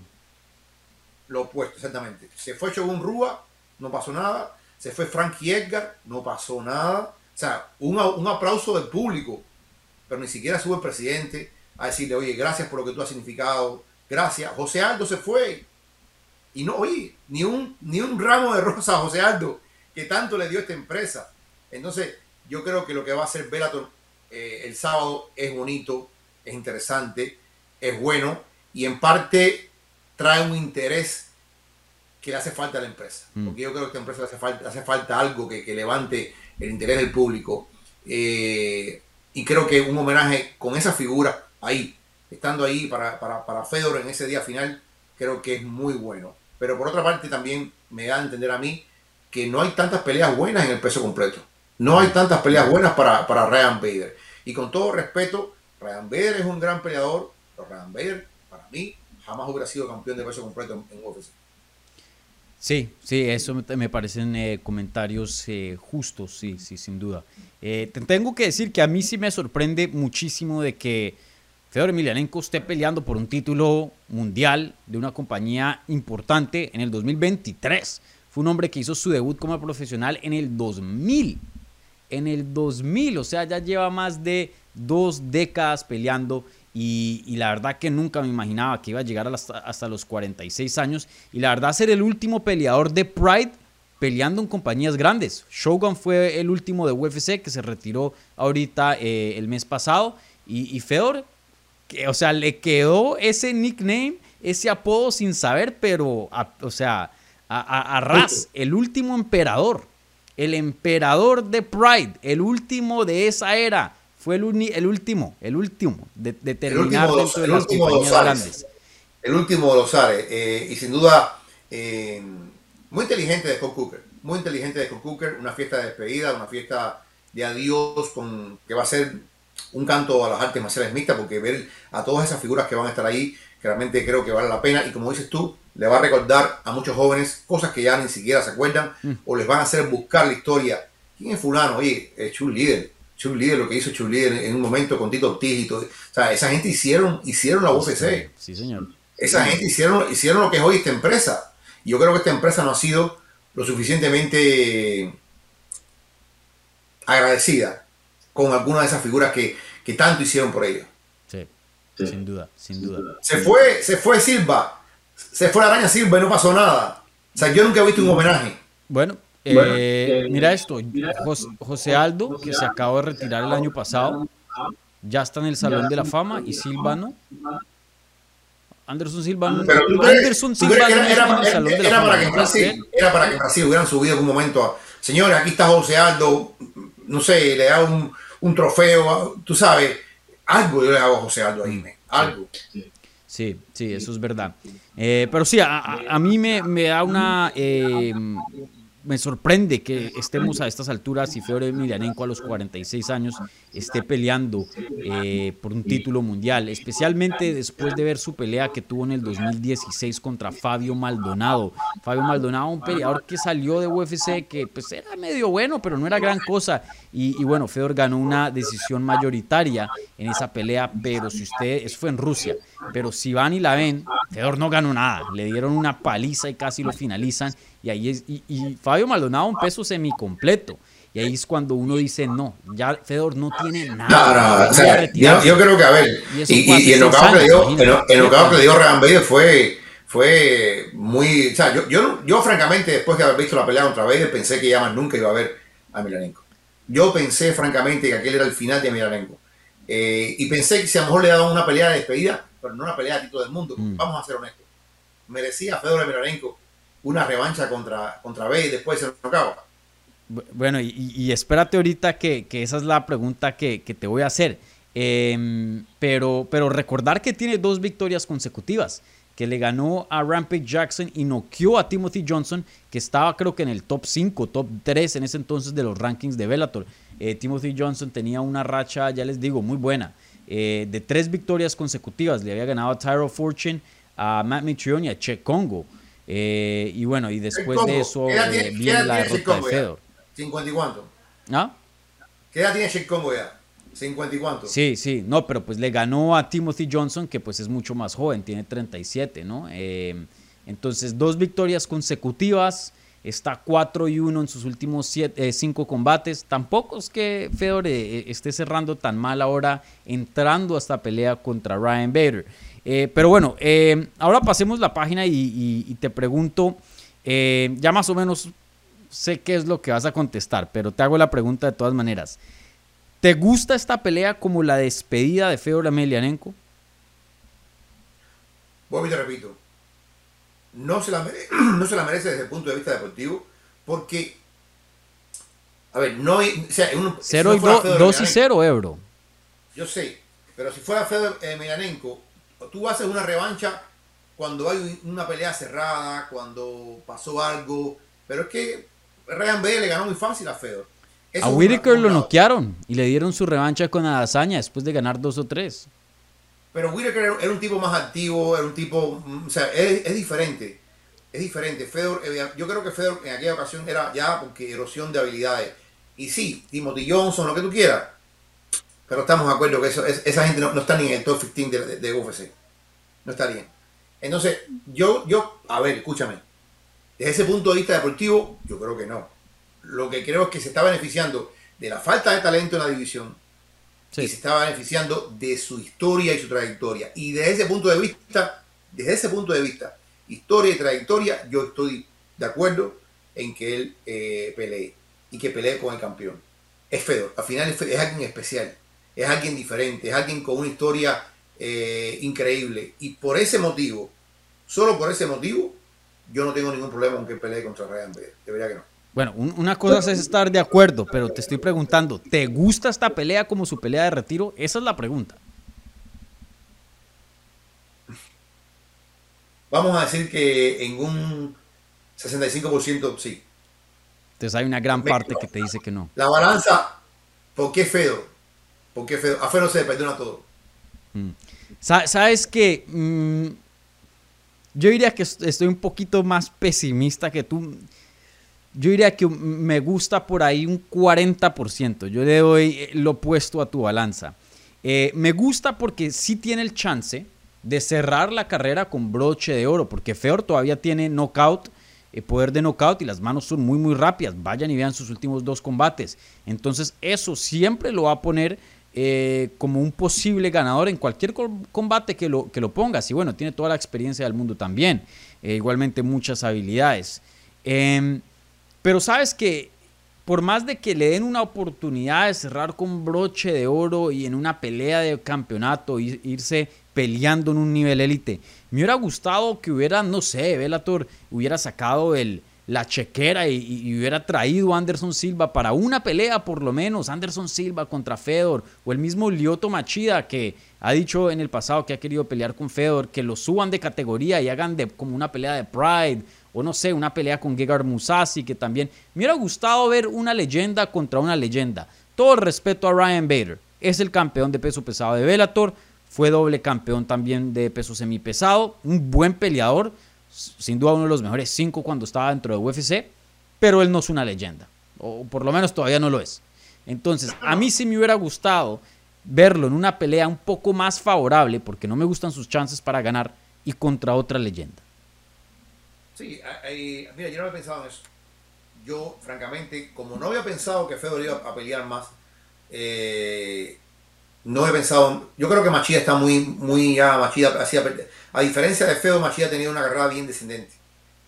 [1.28, 2.28] Lo opuesto, exactamente.
[2.34, 3.44] Se fue Shogun Rua,
[3.78, 4.56] no pasó nada.
[4.78, 7.14] Se fue Frankie Edgar, no pasó nada.
[7.34, 9.42] O sea, un, un aplauso del público,
[10.08, 13.08] pero ni siquiera sube el presidente a decirle, oye, gracias por lo que tú has
[13.08, 14.52] significado, gracias.
[14.54, 15.64] José Aldo se fue.
[16.54, 19.60] Y no, oye, ni un, ni un ramo de rosa a José Aldo,
[19.94, 21.32] que tanto le dio esta empresa.
[21.70, 22.16] Entonces,
[22.48, 23.88] yo creo que lo que va a hacer Bellator
[24.30, 26.10] eh, el sábado es bonito,
[26.44, 27.38] es interesante,
[27.80, 29.70] es bueno y en parte
[30.16, 31.28] trae un interés
[32.20, 33.26] que le hace falta a la empresa.
[33.34, 33.46] Mm.
[33.46, 35.74] Porque yo creo que a esta empresa le hace falta, hace falta algo que, que
[35.74, 37.68] levante el interés del público.
[38.06, 39.02] Eh,
[39.34, 41.96] y creo que un homenaje con esa figura ahí,
[42.30, 44.82] estando ahí para, para, para Fedor en ese día final,
[45.18, 46.36] creo que es muy bueno.
[46.58, 48.84] Pero por otra parte también me da a entender a mí
[49.32, 51.40] que no hay tantas peleas buenas en el peso completo.
[51.78, 54.16] No hay tantas peleas buenas para, para Ryan Bader.
[54.44, 58.94] Y con todo respeto, Ryan Bader es un gran peleador, pero Ryan Bader, para mí,
[59.24, 61.30] jamás hubiera sido campeón de peso completo en, UFC.
[62.60, 67.24] Sí, sí, eso me, parecen eh, comentarios eh, justos, sí, sí, sin duda.
[67.60, 71.16] Eh, te tengo que decir que a mí sí me sorprende muchísimo de que
[71.70, 78.02] Fedor Emelianenko esté peleando por un título mundial de una compañía importante en el 2023.
[78.32, 81.38] Fue un hombre que hizo su debut como profesional en el 2000.
[82.08, 86.42] En el 2000, o sea, ya lleva más de dos décadas peleando
[86.72, 91.08] y, la verdad que nunca me imaginaba que iba a llegar hasta, los 46 años.
[91.30, 93.52] Y la verdad ser el último peleador de Pride
[93.98, 95.44] peleando en compañías grandes.
[95.50, 100.16] Shogun fue el último de UFC que se retiró ahorita eh, el mes pasado.
[100.46, 101.26] Y, y Fedor,
[101.86, 106.30] que, o sea, le quedó ese nickname, ese apodo sin saber, pero,
[106.62, 107.10] o sea,
[107.60, 109.86] a, a, a ras, el último emperador.
[110.36, 115.56] El emperador de Pride, el último de esa era fue el, uni, el, último, el
[115.56, 118.66] último de, de terminar el dentro de las compañías de grandes.
[119.20, 120.26] El último de los Ares.
[120.30, 121.38] Eh, y sin duda,
[121.70, 122.22] eh,
[122.90, 124.02] muy inteligente de Scott Cooker.
[124.22, 125.36] Muy inteligente de Scott Cooker.
[125.40, 129.16] Una fiesta de despedida, una fiesta de adiós con, que va a ser
[129.72, 132.86] un canto a las artes marciales mixtas, porque ver a todas esas figuras que van
[132.86, 134.84] a estar ahí, que realmente creo que vale la pena.
[134.86, 138.08] Y como dices tú, le va a recordar a muchos jóvenes cosas que ya ni
[138.08, 139.12] siquiera se acuerdan, mm.
[139.24, 140.88] o les van a hacer buscar la historia.
[141.16, 141.76] ¿Quién es fulano?
[141.76, 142.90] Oye, es un líder
[143.22, 145.82] Chuck Líder, lo que hizo Chuck Líder en un momento con Tito Ortiz y todo.
[145.82, 147.94] O sea, esa gente hicieron, hicieron la UFC.
[147.94, 148.88] Sí, sí, señor.
[149.16, 151.52] Esa gente hicieron, hicieron lo que es hoy esta empresa.
[151.84, 153.20] Y yo creo que esta empresa no ha sido
[153.54, 155.14] lo suficientemente
[157.06, 157.86] agradecida
[158.32, 160.84] con alguna de esas figuras que, que tanto hicieron por ellos.
[161.28, 161.46] Sí,
[161.96, 163.18] sí, sin duda, sin duda.
[163.22, 164.81] Se fue, se fue Silva,
[165.32, 167.02] se fue la araña Silva y no pasó nada.
[167.34, 168.54] O sea, yo nunca he visto un homenaje.
[168.88, 170.78] Bueno, eh, bueno, eh, mira esto,
[171.24, 174.28] José, José Aldo, que se acabó de retirar el año pasado,
[175.00, 177.14] ya está en el Salón de la Fama y Silva no.
[178.86, 179.64] Anderson Silva no.
[179.64, 181.78] Pero tú Anderson tú crees Silva que no era, está era, en el Salón de
[181.82, 182.08] la era Fama.
[182.08, 184.76] para que en Brasil, era para que en Brasil hubieran subido en algún momento a,
[185.00, 186.54] señores, aquí está José Aldo,
[187.06, 189.96] no sé, le da un, un trofeo, tú sabes,
[190.46, 192.48] algo yo le hago a José Aldo ahí, algo.
[192.70, 192.91] Sí,
[193.32, 194.54] sí, eso es verdad.
[194.96, 197.50] Eh, pero sí, a, a, a mí me, me, da una...
[197.54, 198.12] Eh,
[199.04, 203.34] me sorprende que estemos a estas alturas y Fedor Emelianenko a los 46 años
[203.72, 204.66] esté peleando
[205.04, 209.22] eh, por un título mundial, especialmente después de ver su pelea que tuvo en el
[209.22, 211.72] 2016 contra Fabio Maldonado.
[212.02, 216.06] Fabio Maldonado, un peleador que salió de UFC que pues era medio bueno, pero no
[216.06, 216.82] era gran cosa.
[217.12, 221.98] Y, y bueno, Fedor ganó una decisión mayoritaria en esa pelea, pero si usted, eso
[221.98, 222.56] fue en Rusia,
[222.92, 226.54] pero si van y la ven, Fedor no ganó nada, le dieron una paliza y
[226.54, 227.52] casi lo finalizan.
[227.82, 230.78] Y ahí es, y, y Fabio Maldonado un peso semicompleto.
[231.14, 234.08] Y ahí es cuando uno dice, no, ya Fedor no tiene nada.
[234.08, 237.32] No, no, o sea, yo, yo, creo que, a ver, y, y, y el knockout
[237.34, 243.18] que dio, el, dio Bader fue, fue muy, o sea, yo, yo, yo francamente, después
[243.18, 245.58] de haber visto la pelea contra Bader, pensé que ya más nunca iba a ver
[245.92, 246.42] a Milanenko.
[246.88, 249.38] Yo pensé francamente que aquel era el final de Milanenko.
[249.86, 252.74] Eh, y pensé que si a lo mejor le daban una pelea de despedida, pero
[252.74, 253.96] no una pelea de título del mundo, mm.
[253.96, 254.64] vamos a ser honestos.
[255.28, 256.58] Merecía Fedor Emelianenko
[257.02, 259.64] una revancha contra, contra Bay y después se lo acaba.
[260.52, 264.22] Bueno, y, y, espérate ahorita que, que, esa es la pregunta que, que te voy
[264.22, 264.58] a hacer.
[264.94, 269.02] Eh, pero, pero recordar que tiene dos victorias consecutivas,
[269.34, 273.62] que le ganó a Rampage Jackson y noqueó a Timothy Johnson, que estaba creo que
[273.62, 276.86] en el top 5, top 3 en ese entonces de los rankings de Bellator.
[277.18, 280.14] Eh, Timothy Johnson tenía una racha, ya les digo, muy buena,
[280.54, 282.44] eh, de tres victorias consecutivas.
[282.44, 283.80] Le había ganado a Tyro Fortune,
[284.18, 285.86] a Matt Mitrione y a Che Congo.
[286.26, 289.98] Eh, y bueno, y después de eso eh, viene la derrota de Fedor.
[290.36, 291.08] ¿50 y cuánto?
[291.50, 291.74] ¿Ah?
[292.52, 293.58] ¿Qué edad tiene Sheik Congo ya?
[293.94, 294.66] 50 y cuánto.
[294.66, 298.14] Sí, sí, no, pero pues le ganó a Timothy Johnson, que pues es mucho más
[298.14, 299.68] joven, tiene 37, ¿no?
[299.70, 300.26] Eh,
[300.66, 302.92] entonces, dos victorias consecutivas,
[303.24, 306.44] está 4 y 1 en sus últimos 5 eh, combates.
[306.44, 311.76] Tampoco es que Fedor eh, esté cerrando tan mal ahora entrando a esta pelea contra
[311.76, 312.46] Ryan Bader.
[313.14, 313.56] pero bueno,
[314.18, 316.76] ahora pasemos la página y te pregunto,
[317.24, 318.48] ya más o menos
[319.12, 321.94] sé qué es lo que vas a contestar, pero te hago la pregunta de todas
[321.94, 322.38] maneras.
[323.20, 326.52] ¿Te gusta esta pelea como la despedida de Fedor Emelianenko?
[328.90, 329.61] Vuelvo y te repito.
[330.72, 333.46] No se, la merece, no se la merece desde el punto de vista deportivo
[333.84, 334.36] porque,
[335.92, 336.66] a ver, no hay...
[336.68, 338.98] O sea, 0 y 2 y 0, Ebro.
[339.74, 340.20] Yo sé,
[340.56, 342.20] pero si fuera Fedor Emelianenko,
[342.70, 343.82] tú haces una revancha
[344.36, 348.88] cuando hay una pelea cerrada, cuando pasó algo, pero es que
[349.26, 350.86] Ryan B le ganó muy fácil a Fedor
[351.40, 355.38] a Whitaker lo noquearon y le dieron su revancha con Adazaña después de ganar dos
[355.38, 355.88] o tres.
[356.72, 360.80] Pero Whitaker era un tipo más activo, era un tipo, mm, o sea, es, diferente.
[361.32, 361.86] Es diferente.
[361.86, 365.72] Fedor, eh, yo creo que Fedor en aquella ocasión era ya porque erosión de habilidades.
[366.16, 368.04] Y sí, Timothy Johnson, lo que tú quieras.
[369.08, 371.78] Pero estamos de acuerdo que eso, esa gente no, está ni en el top 15
[371.96, 372.50] de, UFC.
[373.24, 373.66] No está bien.
[374.20, 376.40] Entonces, yo, yo, a ver, escúchame.
[377.18, 379.42] Desde ese punto de vista deportivo, yo creo que no
[379.82, 382.88] lo que creo es que se está beneficiando de la falta de talento en la
[382.88, 383.34] división
[384.20, 387.12] y se está beneficiando de su historia y su trayectoria.
[387.14, 389.96] Y desde ese punto de vista, desde ese punto de vista,
[390.28, 392.94] historia y trayectoria, yo estoy de acuerdo
[393.34, 394.94] en que él eh, pelee
[395.30, 396.40] y que pelee con el campeón.
[396.90, 398.76] Es Fedor, al final es, alguien especial,
[399.16, 401.24] es alguien diferente, es alguien con una historia
[401.58, 402.92] eh, increíble.
[402.98, 404.10] Y por ese motivo,
[404.66, 405.74] solo por ese motivo,
[406.30, 408.34] yo no tengo ningún problema con que pelee contra Ryan Bader.
[408.44, 408.91] Debería que no.
[409.14, 413.46] Bueno, una cosa es estar de acuerdo, pero te estoy preguntando, ¿te gusta esta pelea
[413.46, 414.54] como su pelea de retiro?
[414.56, 415.36] Esa es la pregunta.
[419.70, 421.56] Vamos a decir que en un
[422.18, 423.42] 65% sí.
[424.34, 426.10] Entonces hay una gran parte que te dice que no.
[426.14, 426.96] La balanza,
[427.54, 428.26] ¿por qué Fedor?
[428.94, 429.38] ¿Por qué Fedor?
[429.42, 430.42] A Fedor se le perdona todo.
[431.12, 431.30] Mm.
[431.80, 433.46] Sabes que mm,
[434.74, 437.76] yo diría que estoy un poquito más pesimista que tú
[438.74, 442.06] yo diría que me gusta por ahí un 40%.
[442.06, 444.34] Yo le doy eh, lo opuesto a tu balanza.
[444.82, 447.26] Eh, me gusta porque sí tiene el chance
[447.62, 451.68] de cerrar la carrera con broche de oro, porque Feor todavía tiene knockout,
[452.12, 454.34] eh, poder de knockout y las manos son muy, muy rápidas.
[454.42, 456.16] Vayan y vean sus últimos dos combates.
[456.46, 458.58] Entonces, eso siempre lo va a poner
[459.56, 463.10] como un posible ganador en cualquier combate que lo, que lo pongas.
[463.10, 465.00] Y bueno, tiene toda la experiencia del mundo también.
[465.42, 467.22] igualmente, muchas habilidades.
[468.82, 469.70] Pero sabes que
[470.24, 474.26] por más de que le den una oportunidad de cerrar con broche de oro y
[474.26, 478.40] en una pelea de campeonato, irse peleando en un nivel élite,
[478.70, 484.24] me hubiera gustado que hubiera, no sé, Velator hubiera sacado el, la chequera y, hubiera
[484.24, 488.92] traído a Anderson Silva para una pelea por lo menos, Anderson Silva contra Fedor o
[488.92, 492.70] el mismo Lyoto Machida que ha dicho en el pasado que ha querido pelear con
[492.70, 496.62] Fedor, que lo suban de categoría y hagan de, como una pelea de Pride o
[496.62, 500.90] no sé, una pelea con Gegard Musasi, que también me hubiera gustado ver una leyenda
[500.90, 501.88] contra una leyenda.
[502.14, 505.74] Todo el respeto a Ryan Bader, es el campeón de peso pesado de Bellator,
[506.08, 509.92] fue doble campeón también de peso semipesado, un buen peleador,
[510.30, 513.06] sin duda uno de los mejores cinco cuando estaba dentro de UFC,
[513.58, 516.42] pero él no es una leyenda, o por lo menos todavía no lo es.
[516.86, 518.80] Entonces, a mí sí me hubiera gustado
[519.24, 523.02] verlo en una pelea un poco más favorable, porque no me gustan sus chances para
[523.02, 523.34] ganar,
[523.64, 524.82] y contra otra leyenda.
[526.22, 526.40] Sí,
[527.16, 528.02] mira, yo no había pensado en eso.
[528.84, 532.06] Yo, francamente, como no había pensado que Fedor iba a pelear más,
[532.70, 533.78] eh,
[534.44, 535.30] no he pensado.
[535.36, 537.18] Yo creo que Machida está muy, muy ya.
[537.18, 537.82] Machida hacía.
[538.32, 540.72] A diferencia de Fedor, Machida ha tenido una carrera bien descendente.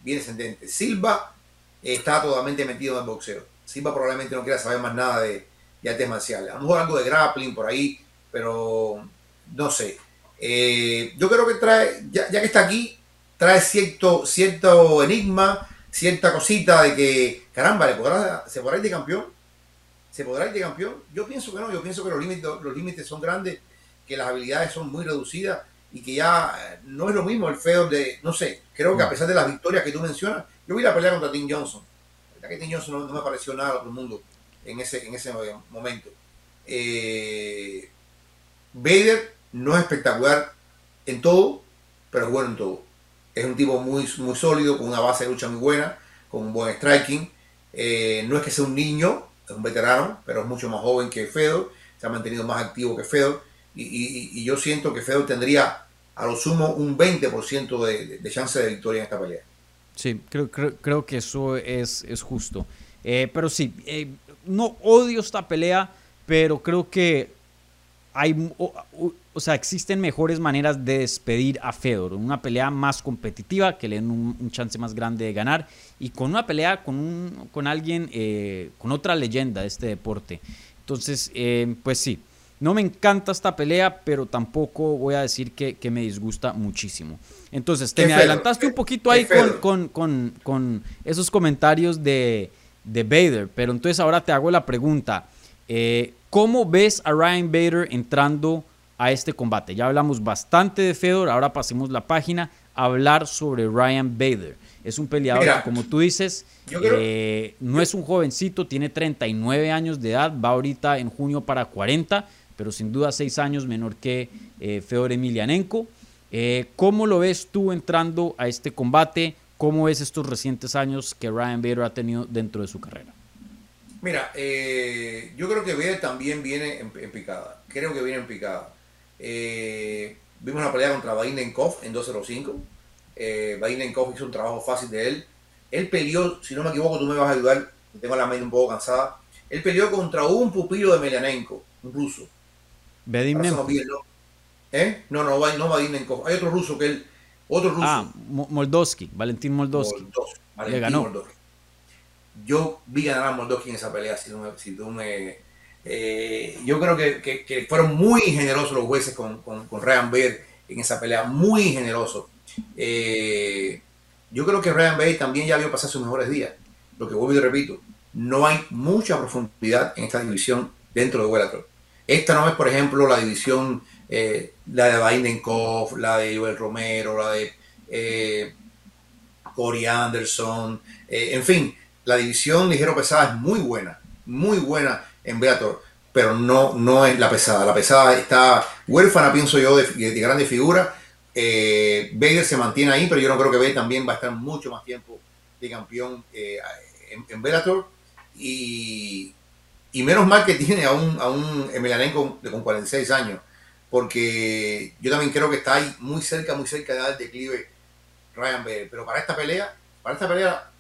[0.03, 0.69] Bien descendente.
[0.69, 1.35] Silva
[1.83, 3.45] está totalmente metido en el boxeo.
[3.65, 5.47] Silva probablemente no quiera saber más nada de,
[5.83, 6.51] de artes marciales.
[6.51, 9.09] A lo mejor algo de grappling por ahí, pero
[9.55, 9.99] no sé.
[10.39, 12.99] Eh, yo creo que trae, ya que está aquí,
[13.37, 18.91] trae cierto, cierto enigma, cierta cosita de que, caramba, ¿le podrá, ¿se podrá ir de
[18.91, 19.27] campeón?
[20.11, 20.95] ¿Se podrá ir de campeón?
[21.13, 23.59] Yo pienso que no, yo pienso que los límites, los límites son grandes,
[24.07, 27.57] que las habilidades son muy reducidas y que ya eh, no es lo mismo el
[27.57, 30.75] feo de, no sé, creo que a pesar de las victorias que tú mencionas, yo
[30.75, 31.83] voy a pelear contra Tim Johnson.
[32.43, 34.23] La que Tim Johnson no, me pareció nada a todo el mundo
[34.65, 35.33] en ese, en ese
[35.71, 36.11] momento.
[36.67, 37.89] Eh,
[38.73, 40.53] Vader no es espectacular
[41.07, 41.63] en todo,
[42.11, 42.83] pero es bueno en todo.
[43.35, 45.99] Es un tipo muy, muy sólido, con una base de lucha muy buena,
[46.31, 47.31] con un buen striking.
[47.73, 51.11] Eh, no es que sea un niño, es un veterano, pero es mucho más joven
[51.11, 51.73] que Fedor.
[51.99, 53.43] se ha mantenido más activo que Fedor
[53.75, 53.83] y,
[54.41, 58.69] y- yo siento que Fedor tendría a lo sumo un 20% de, de- chance de
[58.69, 59.43] victoria en esta pelea.
[59.97, 62.67] Sí, creo, creo, creo que eso es, es justo.
[63.03, 64.09] Eh, pero sí, eh,
[64.47, 65.91] no odio esta pelea,
[66.27, 67.31] pero creo que
[68.13, 68.35] hay,
[69.35, 72.15] o, sea, existen mejores maneras de despedir a Fedor.
[72.15, 75.67] Una pelea más competitiva, que le den un, un chance más grande de ganar.
[76.01, 80.41] Y con una pelea con, un, con alguien, eh, con otra leyenda de este deporte.
[80.81, 82.19] Entonces, eh, pues sí,
[82.61, 87.19] no me encanta esta pelea, pero tampoco voy a decir que, que me disgusta muchísimo.
[87.51, 88.21] Entonces, te ¿Qué me Fedor?
[88.29, 89.27] adelantaste un ¿Qué- poquito ahí
[89.61, 92.51] con, con, con esos comentarios de,
[92.85, 95.27] de Bader, pero entonces ahora te hago la pregunta.
[95.69, 98.65] eh, ¿Cómo ves a Ryan Bader entrando
[98.99, 99.75] a este combate?
[99.75, 104.57] Ya hablamos bastante de Fedor, ahora pasemos la página a hablar sobre Ryan Bader.
[104.85, 110.01] Es un peleador Mira, como tú dices, eh, no es un jovencito, tiene 39 años
[110.01, 114.29] de edad, va ahorita en junio para 40, pero sin duda 6 años menor que
[114.61, 115.87] eh, Fedor Emelianenko.
[116.31, 119.37] Eh, ¿Cómo lo ves tú entrando a este combate?
[119.57, 123.15] ¿Cómo ves estos recientes años que Ryan Bader ha tenido dentro de su carrera?
[124.03, 127.63] Mira, eh, yo creo que Vader también viene en, en picada.
[127.69, 128.75] Creo que viene en picada.
[129.19, 132.57] Eh, vimos la pelea contra Bainenkov en 205.
[133.17, 135.27] Eh, Bainenkov hizo un trabajo fácil de él.
[135.71, 137.73] Él peleó, si no me equivoco, tú me vas a ayudar.
[138.01, 139.19] Tengo la mente un poco cansada.
[139.51, 142.27] Él peleó contra un pupilo de Melianenko, un ruso.
[144.73, 145.05] ¿Eh?
[145.11, 146.27] No, no, no Bainenkov.
[146.27, 147.07] Hay otro ruso que él.
[147.49, 147.87] Otro ruso.
[147.87, 150.03] Ah, Mo- Moldovsky, Valentín Moldovsky.
[150.03, 151.03] Moldovsky, Valentín Le ganó.
[151.03, 151.35] Moldovsky.
[152.45, 155.39] Yo vi ganar a Moldovsky en esa pelea, si, tú me- si tú me...
[155.85, 161.01] eh, yo creo que, fueron muy generosos los jueces con, con, Ryan Bader en esa
[161.01, 162.27] pelea, muy generosos.
[162.77, 163.81] Eh,
[164.31, 166.53] yo creo que Ryan Bader también ya vio pasar sus mejores días.
[166.99, 167.81] Lo que vuelvo y repito,
[168.13, 171.69] no hay mucha profundidad en esta división dentro de Bellator.
[172.07, 174.99] Esta no es, por ejemplo, la división, eh, la de
[175.99, 177.53] la de Joel Romero, la de
[177.89, 178.55] eh,
[179.55, 185.41] Corey Anderson, eh, en fin, la división ligero pesada es muy buena, muy buena en
[185.41, 185.83] Bellator,
[186.13, 187.65] pero no, no es la pesada.
[187.65, 190.89] La pesada está huérfana, pienso yo, de, de grandes figuras.
[191.35, 194.31] Eh, Bader se mantiene ahí, pero yo no creo que Bader también va a estar
[194.31, 195.19] mucho más tiempo
[195.61, 196.59] de campeón eh,
[197.11, 197.89] en, en Bellator.
[198.37, 199.35] Y,
[199.93, 201.71] menos mal que tiene a un, a un
[202.13, 203.41] con, con 46 años,
[203.91, 207.69] porque yo también creo que está ahí muy cerca, muy cerca de dar declive
[208.37, 208.89] Ryan Bader.
[208.91, 210.71] Pero para esta pelea, para esta pelea,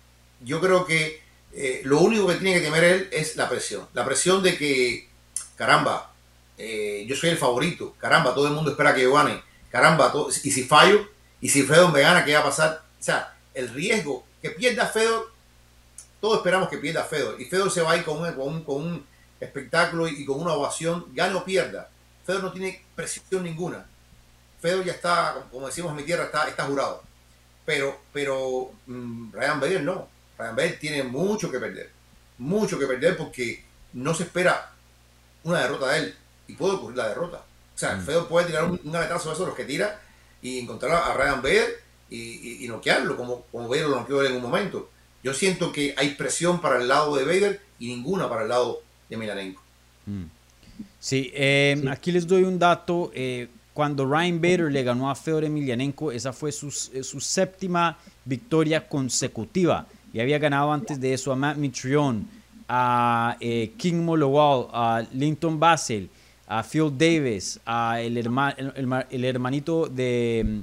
[0.40, 1.23] yo creo que
[1.56, 3.88] eh, lo único que tiene que temer él es la presión.
[3.92, 5.08] La presión de que,
[5.56, 6.12] caramba,
[6.58, 9.40] eh, yo soy el favorito, caramba, todo el mundo espera que yo gane,
[9.70, 11.08] caramba, todo- y si fallo,
[11.40, 12.82] y si Fedor me gana, ¿qué va a pasar?
[13.00, 15.32] O sea, el riesgo que pierda Fedor,
[16.20, 19.06] todos esperamos que pierda Fedor, y Fedor se va a ir con un, con un,
[19.40, 21.90] espectáculo y, con una ovación, gane o pierda.
[22.24, 23.86] Fedor no tiene presión ninguna.
[24.60, 27.02] Fedor ya está, como decimos en mi tierra, está, está jurado.
[27.66, 30.08] Pero, pero mm, Ryan Bader no.
[30.38, 31.90] Ryan Bader tiene mucho que perder.
[32.38, 34.72] Mucho que perder porque no se espera
[35.44, 36.14] una derrota de él.
[36.48, 37.38] Y puede ocurrir la derrota.
[37.74, 38.04] O sea, Mm.
[38.04, 40.00] Fedor puede tirar un, un aletazo de esos los que tira
[40.42, 42.18] y encontrar a Ryan Bader y,
[42.60, 44.90] y, y noquearlo como, como Bader lo noqueó en un momento.
[45.22, 48.82] Yo siento que hay presión para el lado de Bader y ninguna para el lado
[49.08, 49.62] de Milanenko.
[50.06, 50.24] Mm.
[51.00, 53.10] Sí, eh, aquí les doy un dato.
[53.14, 57.98] eh, cuando Ryan Bader le ganó a Fedor Emelianenko, esa fue su, eh, su séptima
[58.24, 59.84] victoria consecutiva.
[60.14, 62.22] Y había ganado antes de eso a Matt Mitrione,
[62.68, 66.08] a eh, King Molowal, a Linton Basel,
[66.46, 70.60] a Phil Davis, a el, herma- el, el- el hermanito de,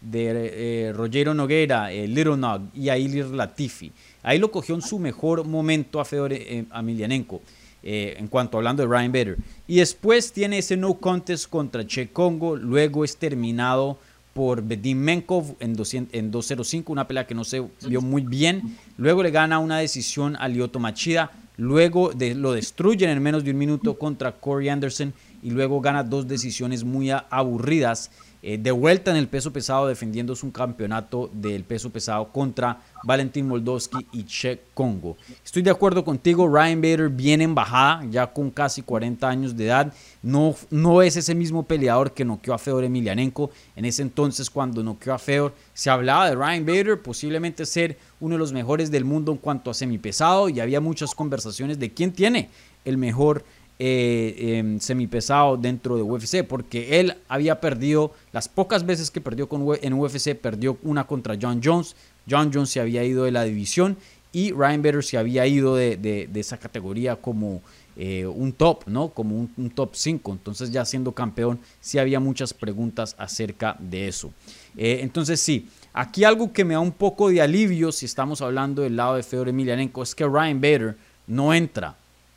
[0.00, 3.92] de eh, Rogero Noguera, eh, Little Nog, y a Ilir Latifi.
[4.22, 7.42] Ahí lo cogió en su mejor momento a Fedor eh, Emelianenko
[7.82, 9.36] eh, en cuanto hablando de Ryan Bader.
[9.68, 13.98] Y después tiene ese no contest contra Che Congo, luego es terminado
[14.34, 18.76] por Bedim Menkov en, 200 en 205, una pelea que no se vio muy bien.
[18.98, 23.52] Luego le gana una decisión a Lyoto Machida, luego de- lo destruyen en menos de
[23.52, 28.10] un minuto contra Corey Anderson y luego gana dos decisiones muy aburridas.
[28.46, 33.48] Eh, de vuelta en el peso pesado, defendiendo su campeonato del peso pesado contra Valentín
[33.48, 35.16] Moldovsky y Che Congo.
[35.42, 39.64] Estoy de acuerdo contigo, Ryan Bader viene en bajada, ya con casi 40 años de
[39.64, 39.94] edad.
[40.22, 43.50] No, no es ese mismo peleador que noqueó a Fedor Emelianenko.
[43.76, 48.34] En ese entonces, cuando noqueó a Fedor, se hablaba de Ryan Bader posiblemente ser uno
[48.34, 52.12] de los mejores del mundo en cuanto a semipesado y había muchas conversaciones de quién
[52.12, 52.50] tiene
[52.84, 53.42] el mejor
[53.78, 59.48] eh, em, semipesado dentro de UFC, porque él había perdido las pocas veces que perdió
[59.50, 61.96] U- en UFC, perdió una contra John Jones.
[62.28, 63.96] John Jones se había ido de la división
[64.32, 67.62] y Ryan Bader se había ido de esa categoría como
[67.96, 69.10] eh, un top, ¿no?
[69.10, 70.32] Como un, top 5.
[70.32, 74.32] Entonces ya siendo campeón, sí había muchas preguntas acerca de eso.
[74.76, 78.82] Eh, entonces sí, aquí algo que me da un poco de alivio si estamos hablando
[78.82, 80.96] del lado de Fedor Emelianenko es que Ryan Bader
[81.28, 81.96] no entra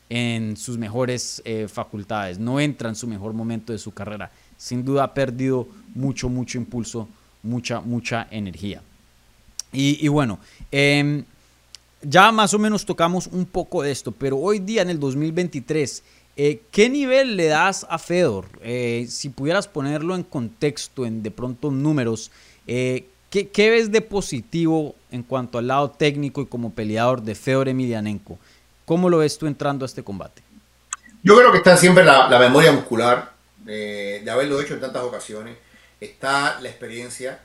[0.09, 4.31] en sus mejores eh, facultades, no entra en su mejor momento de su carrera.
[4.57, 7.07] Sin duda ha perdido mucho, mucho impulso,
[7.43, 8.81] mucha, mucha energía.
[9.73, 10.39] Y, bueno,
[10.71, 11.23] em,
[12.01, 16.03] ya más o menos tocamos un poco de esto, pero hoy día en el 2023,
[16.37, 18.45] eh, ¿qué nivel le das a Fedor?
[18.63, 22.31] Eh, si pudieras ponerlo en contexto, en de pronto números,
[22.65, 27.67] ¿qué, ¿qué, ves de positivo en cuanto al lado técnico y como peleador de Fedor
[27.67, 28.39] Emelianenko?
[28.87, 30.41] ¿Cómo lo ves tú entrando a este combate?
[31.21, 33.33] Yo creo que está siempre la, memoria muscular
[33.65, 35.57] de haberlo hecho en tantas ocasiones.
[35.99, 37.41] Está la experiencia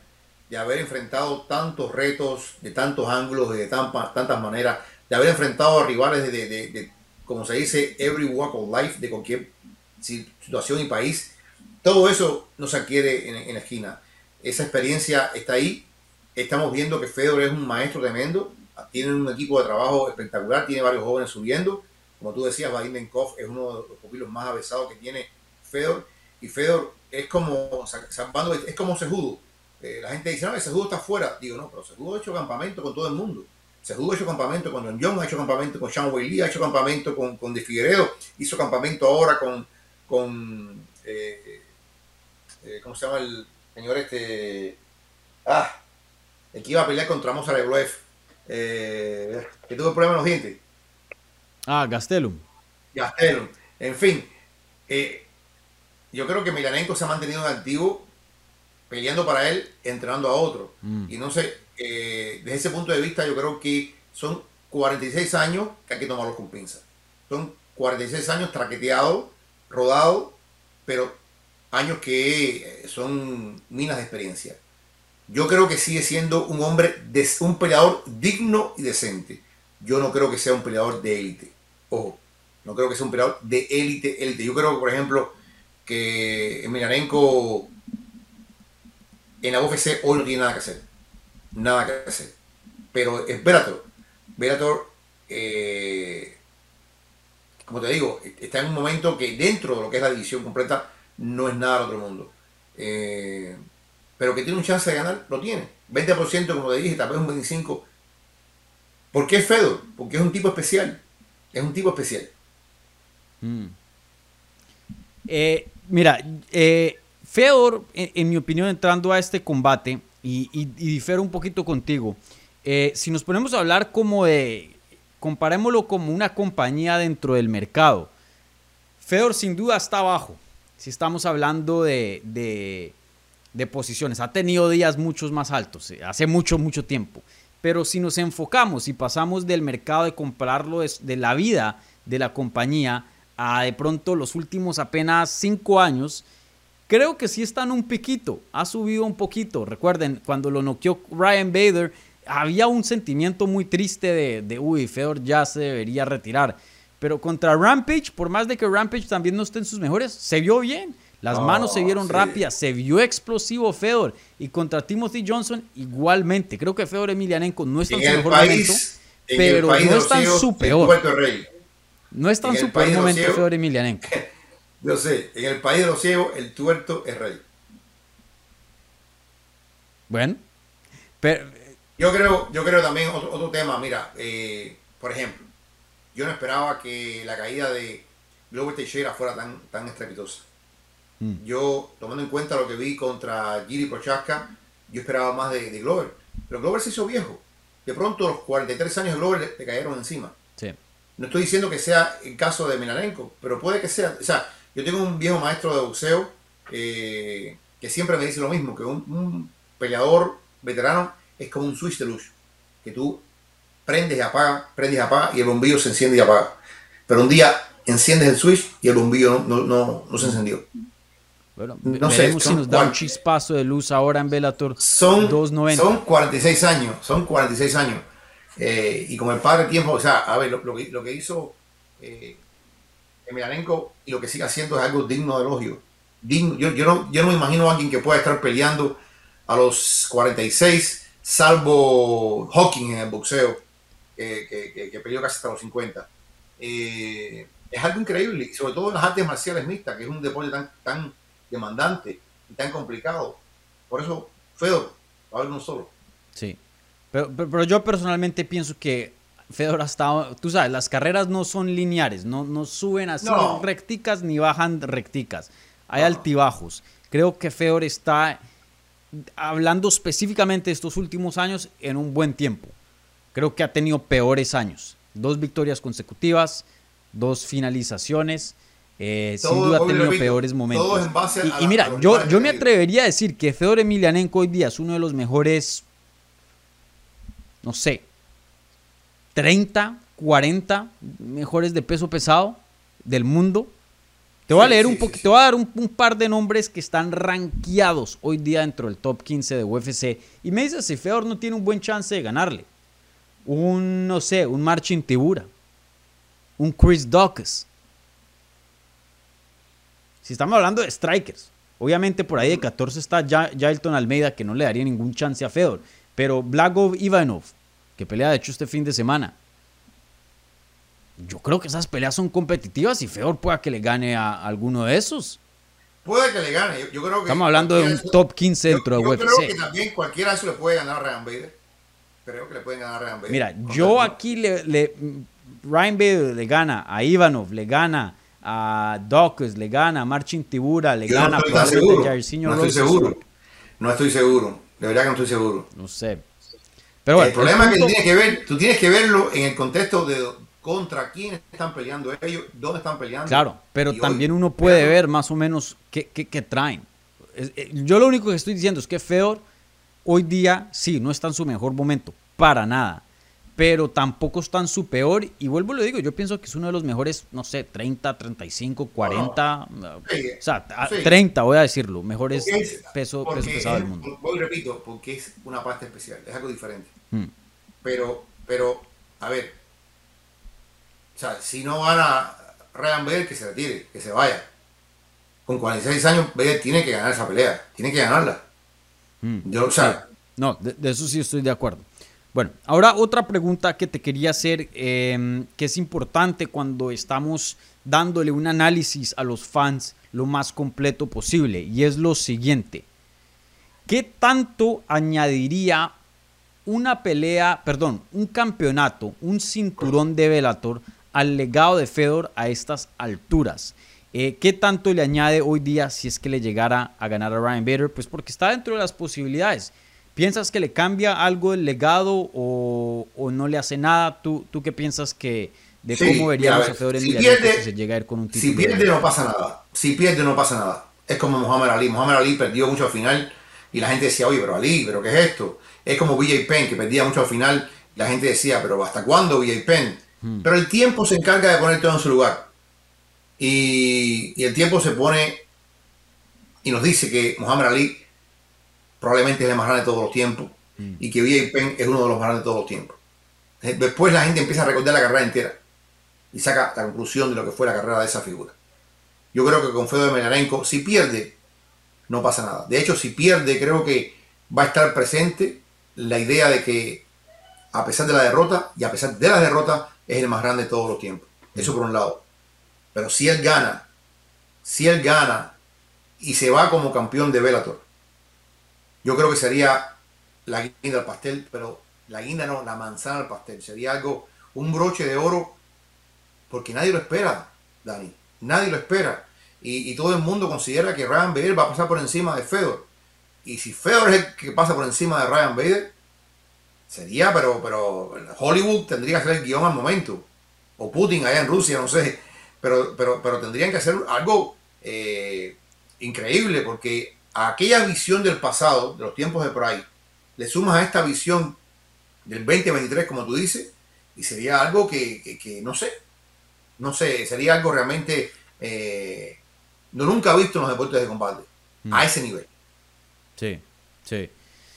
[0.48, 4.78] de haber enfrentado tantos retos de tantos ángulos, de tantas maneras,
[5.10, 6.92] de haber enfrentado a rivales de,
[7.24, 9.48] como se dice, every walk of life, de cualquier
[10.00, 11.32] situación y país.
[11.82, 14.00] Todo eso no se adquiere en, en la esquina.
[14.44, 15.84] Esa experiencia está ahí.
[16.36, 18.52] Estamos viendo que Fedor es un maestro tremendo
[18.90, 21.82] tienen un equipo de trabajo espectacular, tiene varios jóvenes subiendo.
[22.18, 25.28] Como tú decías, Vadim Benkov es uno de los pupilos más avesados que tiene
[25.62, 26.06] Fedor.
[26.40, 27.84] Y Fedor es como,
[28.66, 29.38] es como Sejudo.
[29.80, 31.38] Eh, la gente dice, no, Sejudo está fuera.
[31.40, 33.44] Digo, no, pero Sejudo ha hecho campamento con todo el mundo.
[33.82, 36.60] Sejudo ha hecho campamento con John John, ha hecho campamento con Sean Lee, ha hecho
[36.60, 39.66] campamento con, con De Figueredo, hizo campamento ahora con,
[40.06, 41.62] con eh,
[42.64, 44.76] eh, ¿cómo se llama el señor este?
[45.44, 45.80] Ah,
[46.52, 47.58] el que iba a pelear contra Mozart
[48.48, 50.56] eh, que tuvo problemas en los dientes.
[51.66, 52.38] Ah, Gastelum.
[52.94, 53.48] Gastelum.
[53.78, 54.28] En fin,
[54.88, 55.26] eh,
[56.12, 58.06] yo creo que Milanenko se ha mantenido en activo
[58.88, 60.74] peleando para él, entrenando a otro.
[60.82, 61.06] Mm.
[61.08, 65.68] Y no sé, eh, desde ese punto de vista yo creo que son 46 años
[65.86, 66.82] que hay que tomarlos con pinzas.
[67.28, 69.26] Son 46 años traqueteados,
[69.70, 70.32] rodados,
[70.84, 71.14] pero
[71.70, 74.56] años que son minas de experiencia
[75.28, 76.94] yo creo que sigue siendo un hombre,
[77.40, 79.40] un peleador digno y decente.
[79.80, 81.52] Yo no creo que sea un peleador de élite.
[81.88, 82.18] Ojo,
[82.64, 84.44] no creo que sea un peleador de élite, élite.
[84.44, 85.32] Yo creo, por ejemplo,
[85.84, 87.68] que Emelianenko
[89.42, 90.82] en la UFC hoy no tiene nada que hacer.
[91.52, 92.32] Nada que hacer.
[92.92, 93.84] Pero es Bellator.
[94.36, 94.90] Bellator,
[95.28, 96.36] eh,
[97.64, 100.42] como te digo, está en un momento que dentro de lo que es la división
[100.44, 102.32] completa no es nada del otro mundo.
[102.76, 103.56] Eh,
[104.22, 105.66] pero que tiene un chance de ganar, lo tiene.
[105.92, 107.80] 20% como le dije, tal vez un 25%.
[109.10, 109.82] ¿Por qué es Fedor?
[109.96, 111.00] Porque es un tipo especial.
[111.52, 112.28] Es un tipo especial.
[113.40, 113.66] Mm.
[115.26, 121.30] Eh, mira, eh, Fedor, en, mi opinión, entrando a este combate, y, y, difiero un
[121.32, 122.14] poquito contigo,
[122.62, 124.76] eh, si nos ponemos a hablar como de,
[125.18, 128.08] comparémoslo como una compañía dentro del mercado,
[129.00, 130.36] Fedor sin duda está abajo.
[130.76, 132.94] Si estamos hablando de
[133.66, 134.20] posiciones.
[134.20, 137.22] Ha tenido días muchos más altos, eh, hace mucho, mucho tiempo.
[137.60, 142.34] Pero si nos enfocamos y pasamos del mercado de comprarlo de, la vida de la
[142.34, 143.04] compañía
[143.36, 146.24] a de pronto los últimos apenas cinco años,
[146.88, 149.64] creo que sí están un piquito, ha subido un poquito.
[149.64, 151.92] Recuerden, cuando lo noqueó Ryan Bader,
[152.26, 156.56] había un sentimiento muy triste de, de, uy, Fedor ya se debería retirar.
[156.98, 160.40] Pero contra Rampage, por más de que Rampage también no esté en sus mejores, se
[160.40, 160.94] vio bien.
[161.22, 164.12] Las manos se oh, vieron rápidas, se vio explosivo Fedor.
[164.40, 166.58] Y contra Timothy Johnson igualmente.
[166.58, 168.72] Creo que Fedor Emelianenko no está en, su mejor momento,
[169.28, 171.00] pero no está en su peor.
[172.10, 174.08] No está en, su peor momento Fedor Emelianenko.
[174.82, 177.40] Yo sé, en el país de los ciegos el tuerto es rey.
[180.08, 180.34] Bueno,
[181.20, 181.50] pero...
[181.98, 185.46] Yo creo, yo creo también otro, tema, mira, eh, por ejemplo,
[186.16, 188.04] yo no esperaba que la caída de
[188.50, 190.42] Glover Teixeira fuera tan, tan estrepitosa.
[191.22, 191.44] Mm.
[191.44, 194.50] Yo, tomando en cuenta lo que vi contra Giri Prochaska,
[194.90, 196.08] yo esperaba más de, Glover.
[196.48, 197.40] Pero Glover se hizo viejo.
[197.86, 200.32] De pronto, los 43 años de Glover le, cayeron encima.
[201.18, 204.16] No estoy diciendo que sea el caso de Milarenko, pero puede que sea.
[204.20, 206.28] O sea, yo tengo un viejo maestro de boxeo
[206.72, 209.48] eh, que siempre me dice lo mismo: que un,
[209.78, 212.32] peleador veterano es como un switch de luz.
[212.82, 213.20] Que tú
[213.84, 216.54] prendes y apagas, prendes y apagas y el bombillo se enciende y apaga.
[217.06, 217.54] Pero un día
[217.84, 219.62] enciendes el switch y el bombillo no,
[220.10, 220.64] no se encendió.
[221.66, 225.80] Bueno, no sé, si nos da un chispazo de luz ahora en Bellator son, 290.
[225.80, 228.00] Son 46 años, son 46 años.
[228.58, 231.54] Eh, y como el padre tiempo, o sea, a ver, lo, que, hizo
[232.00, 232.36] eh,
[233.26, 235.80] Emelianenko y lo que sigue haciendo es algo digno de elogio.
[236.22, 238.98] yo, yo, no, yo no me imagino a alguien que pueda estar peleando
[239.46, 243.56] a los 46, salvo Hawking en el boxeo,
[244.16, 246.08] que, que, peleó casi hasta los 50.
[246.58, 250.50] Eh, es algo increíble, sobre todo en las artes marciales mixtas, que es un deporte
[250.50, 251.12] tan, tan
[251.52, 252.18] demandante
[252.50, 253.36] y tan complicado.
[253.88, 254.92] Por eso, Fedor
[255.32, 255.88] va a haber uno solo.
[256.34, 256.56] Sí.
[257.12, 259.12] Pero, pero, pero yo personalmente pienso que
[259.52, 263.60] Fedor ha estado, tú sabes, las carreras no son lineares, no, no suben así No.
[263.62, 265.50] recticas ni bajan recticas.
[265.88, 266.06] Hay No.
[266.06, 266.82] altibajos.
[267.10, 268.40] Creo que Fedor está
[269.36, 272.68] hablando específicamente de estos últimos años en un buen tiempo.
[273.34, 274.96] Creo que ha tenido peores años.
[275.12, 276.64] Dos victorias consecutivas,
[277.12, 278.54] dos finalizaciones.
[279.04, 281.08] Eh, sin duda ha tenido repito, peores momentos.
[281.42, 284.68] y, la- y mira, yo, yo me atrevería a decir que Fedor Emelianenko hoy día
[284.68, 285.82] es uno de los mejores,
[287.62, 288.02] no sé,
[289.34, 290.88] 30, 40
[291.18, 292.56] mejores de peso pesado
[293.04, 293.66] del mundo.
[294.46, 295.20] Te voy a leer sí, un sí.
[295.22, 298.86] te voy a dar un, un par de nombres que están rankeados hoy día dentro
[298.88, 300.18] del top 15 de UFC.
[300.42, 302.64] Y me dices si Fedor no tiene un buen chance de ganarle.
[303.46, 305.44] Un, no sé, un Marcin Tibura.
[306.58, 307.66] Un Chris Dawkins.
[310.32, 311.50] Si estamos hablando de strikers.
[311.78, 315.44] Obviamente por ahí de 14 está Ja- Jailton Almeida que no le daría ningún chance
[315.44, 315.82] a Fedor.
[316.14, 317.42] Pero Blagov Ivanov,
[317.98, 319.34] que pelea de hecho este fin de semana.
[321.28, 324.84] Yo creo que esas peleas son competitivas y Fedor pueda que le gane a alguno
[324.84, 325.38] de esos.
[326.02, 326.80] Puede que le gane.
[326.80, 329.20] Yo, yo creo que Estamos hablando de un top 15 yo- dentro de yo UFC.
[329.26, 331.54] creo que también cualquiera de esos le puede ganar a Ryan Bader.
[332.24, 333.30] Creo que le pueden ganar a Ryan Bader.
[333.30, 334.94] Mira, yo aquí le, le-
[335.62, 340.96] Ryan Bader le gana a Ivanov, le gana a Dawkins, le gana a Marcin Tibura,
[340.96, 342.02] le Yo gana no estoy seguro.
[342.02, 343.18] a No estoy seguro.
[343.78, 344.58] No estoy seguro.
[344.78, 345.68] De verdad que no estoy seguro.
[345.76, 346.18] No sé.
[347.04, 349.54] Pero bueno, el problema es que tienes que ver, tú tienes que verlo en el
[349.54, 350.24] contexto de
[350.60, 353.26] contra quién están peleando ellos, dónde están peleando.
[353.28, 356.82] Claro, pero hoy, también uno puede ver más o menos qué, qué- qué traen.
[357.34, 359.40] Eh, Yo lo único que estoy diciendo es que Fedor
[360.04, 363.02] hoy día sí, no está en su mejor momento, para nada.
[363.54, 365.26] Pero tampoco está en su peor.
[365.38, 367.64] Y vuelvo y lo digo, yo pienso que es uno de los mejores, no sé,
[367.64, 369.68] 30, 35, 40.
[370.10, 370.96] Sí, o sea, a- sí.
[371.04, 372.02] 30 voy a decirlo.
[372.02, 374.18] Mejores es- peso, peso pesado es- del mundo.
[374.22, 376.88] Voy repito, porque es una parte especial, es algo diferente.
[377.10, 377.24] Mm.
[377.82, 378.80] Pero, pero,
[379.20, 379.52] a ver,
[381.14, 382.32] o sea, si no gana
[382.74, 384.42] Ryan Bader, que se retire, que se vaya.
[385.44, 388.40] Con 46 años, Bader tiene que ganar esa pelea, tiene que ganarla.
[389.20, 389.50] Mm.
[389.50, 391.80] Yo, o sea, No, de, de eso sí estoy de acuerdo.
[392.34, 398.30] Bueno, ahora otra pregunta que te quería hacer, eh, que es importante cuando estamos dándole
[398.30, 402.84] un análisis a los fans lo más completo posible, y es lo siguiente.
[403.86, 405.92] ¿Qué tanto añadiría
[406.64, 410.80] una pelea, perdón, un campeonato, un cinturón de Bellator
[411.12, 413.74] al legado de Fedor a estas alturas?
[414.14, 417.40] Eh, ¿Qué tanto le añade hoy día si es que le llegara a ganar a
[417.40, 417.92] Ryan Bader?
[417.92, 419.72] Pues porque está dentro de las posibilidades.
[420.14, 424.20] ¿Piensas que le cambia algo el legado o, o no le hace nada?
[424.22, 425.50] ¿Tú, tú qué piensas que
[425.82, 428.20] de Sí, cómo veríamos mira, a Fedor si pierde- si se llega a ir con
[428.20, 428.56] un si título?
[428.68, 429.64] pierde no pasa nada.
[429.72, 430.84] Si pierde no pasa nada.
[431.08, 431.88] Es como Muhammad Ali.
[431.88, 433.32] Muhammad Ali perdió mucho al final
[433.72, 435.58] y la gente decía, oye, pero Ali, ¿pero qué es esto?
[435.84, 439.02] Es como BJ Penn, que perdía mucho al final y la gente decía, pero ¿hasta
[439.04, 439.98] cuándo BJ Penn?
[440.44, 442.46] Pero el tiempo se encarga de poner todo en su lugar.
[443.38, 445.36] Y, y el tiempo se pone
[446.62, 447.96] y nos dice que Muhammad Ali
[449.02, 450.48] probablemente es el más grande de todos los tiempos
[450.78, 452.96] y que BJ Penn es uno de los más grandes de todos los tiempos.
[453.60, 455.54] Después la gente empieza a recordar la carrera entera
[456.32, 458.52] y saca la conclusión de lo que fue la carrera de esa figura.
[459.34, 461.36] Yo creo que con Fedor Emelianenko, si pierde,
[462.08, 462.66] no pasa nada.
[462.68, 464.16] De hecho, si pierde, creo que
[464.56, 465.60] va a estar presente
[465.96, 467.04] la idea de que,
[467.72, 470.64] a pesar de la derrota, y a pesar de la derrota, es el más grande
[470.64, 471.28] de todos los tiempos.
[471.54, 472.22] Eso por un lado.
[472.92, 473.88] Pero si él gana,
[474.62, 475.54] si él gana
[476.20, 477.80] y se va como campeón de Bellator,
[479.04, 479.96] yo creo que sería
[480.46, 483.62] la guinda del pastel, pero la guinda no, la manzana del pastel.
[483.62, 485.54] Sería algo, un broche de oro,
[486.50, 487.48] porque nadie lo espera,
[487.84, 488.14] Dani.
[488.40, 489.26] Nadie lo espera.
[489.60, 492.42] Y, y todo el mundo considera que Ryan Bader va a pasar por encima de
[492.42, 492.86] Fedor.
[493.44, 495.92] Y si Fedor es el que pasa por encima de Ryan Bader,
[496.88, 500.24] sería, pero, pero Hollywood tendría que hacer el guion al momento.
[500.78, 502.18] O Putin allá en Rusia, no sé.
[502.60, 505.56] Pero, pero, pero tendrían que hacer algo eh,
[506.00, 509.84] increíble, porque a aquella visión del pasado, de los tiempos de Pride,
[510.36, 511.56] le sumas a esta visión
[512.24, 513.72] del 2023, como tú dices,
[514.16, 515.90] y sería algo que, que- que no sé,
[516.78, 519.38] no sé, sería algo realmente eh,
[519.92, 521.42] no nunca visto en los deportes de combate,
[521.90, 522.46] a ese nivel.
[523.36, 523.58] Sí,
[524.04, 524.30] sí.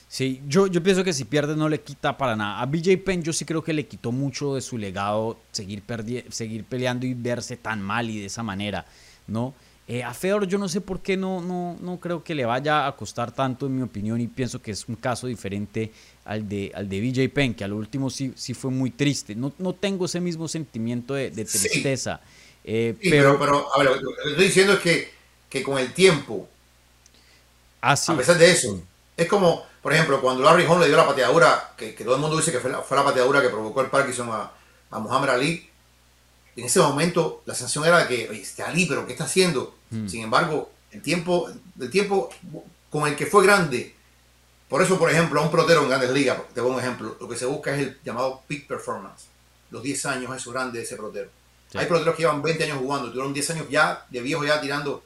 [0.08, 2.60] Sí, yo, yo pienso que si pierde no le quita para nada.
[2.60, 5.82] A BJ Penn yo sí creo que le quitó mucho de su legado seguir,
[6.30, 8.86] seguir peleando y verse tan mal y de esa manera,
[9.26, 9.52] ¿no?
[9.88, 12.88] Eh, a Fedor yo no sé por qué no, no, no creo que le vaya
[12.88, 15.92] a costar tanto, en mi opinión, y pienso que es un caso diferente
[16.24, 19.36] al de, al de BJ Penn, que al último sí, sí fue muy triste.
[19.36, 21.68] No, no tengo ese mismo sentimiento de, de Sí.
[21.68, 22.20] tristeza.
[22.64, 25.08] Eh, Sí, pero, pero, pero, a ver, lo que estoy diciendo es que,
[25.48, 26.48] que con el tiempo,
[27.80, 28.80] así, a pesar de eso,
[29.16, 32.20] es como, por ejemplo, cuando Larry Holmes le dio la pateadura, que, que todo el
[32.20, 34.50] mundo dice que fue la, fue la pateadura que provocó el Parkinson a,
[34.90, 35.68] a Muhammad Ali,
[36.56, 39.74] en ese momento la sensación era de que, oye, este Ali, pero ¿qué está haciendo?
[40.08, 41.48] Sin embargo, el tiempo,
[41.80, 42.30] el tiempo
[42.90, 43.94] con el que fue grande,
[44.68, 47.28] por eso, por ejemplo, a un protero en grandes ligas, te pongo un ejemplo, lo
[47.28, 49.26] que se busca es el llamado peak performance,
[49.70, 51.28] los 10 años, eso grande de ese protero.
[51.70, 51.78] Sí.
[51.78, 55.02] Hay peloteros que llevan 20 años jugando, tuvieron 10 años ya de viejo ya tirando,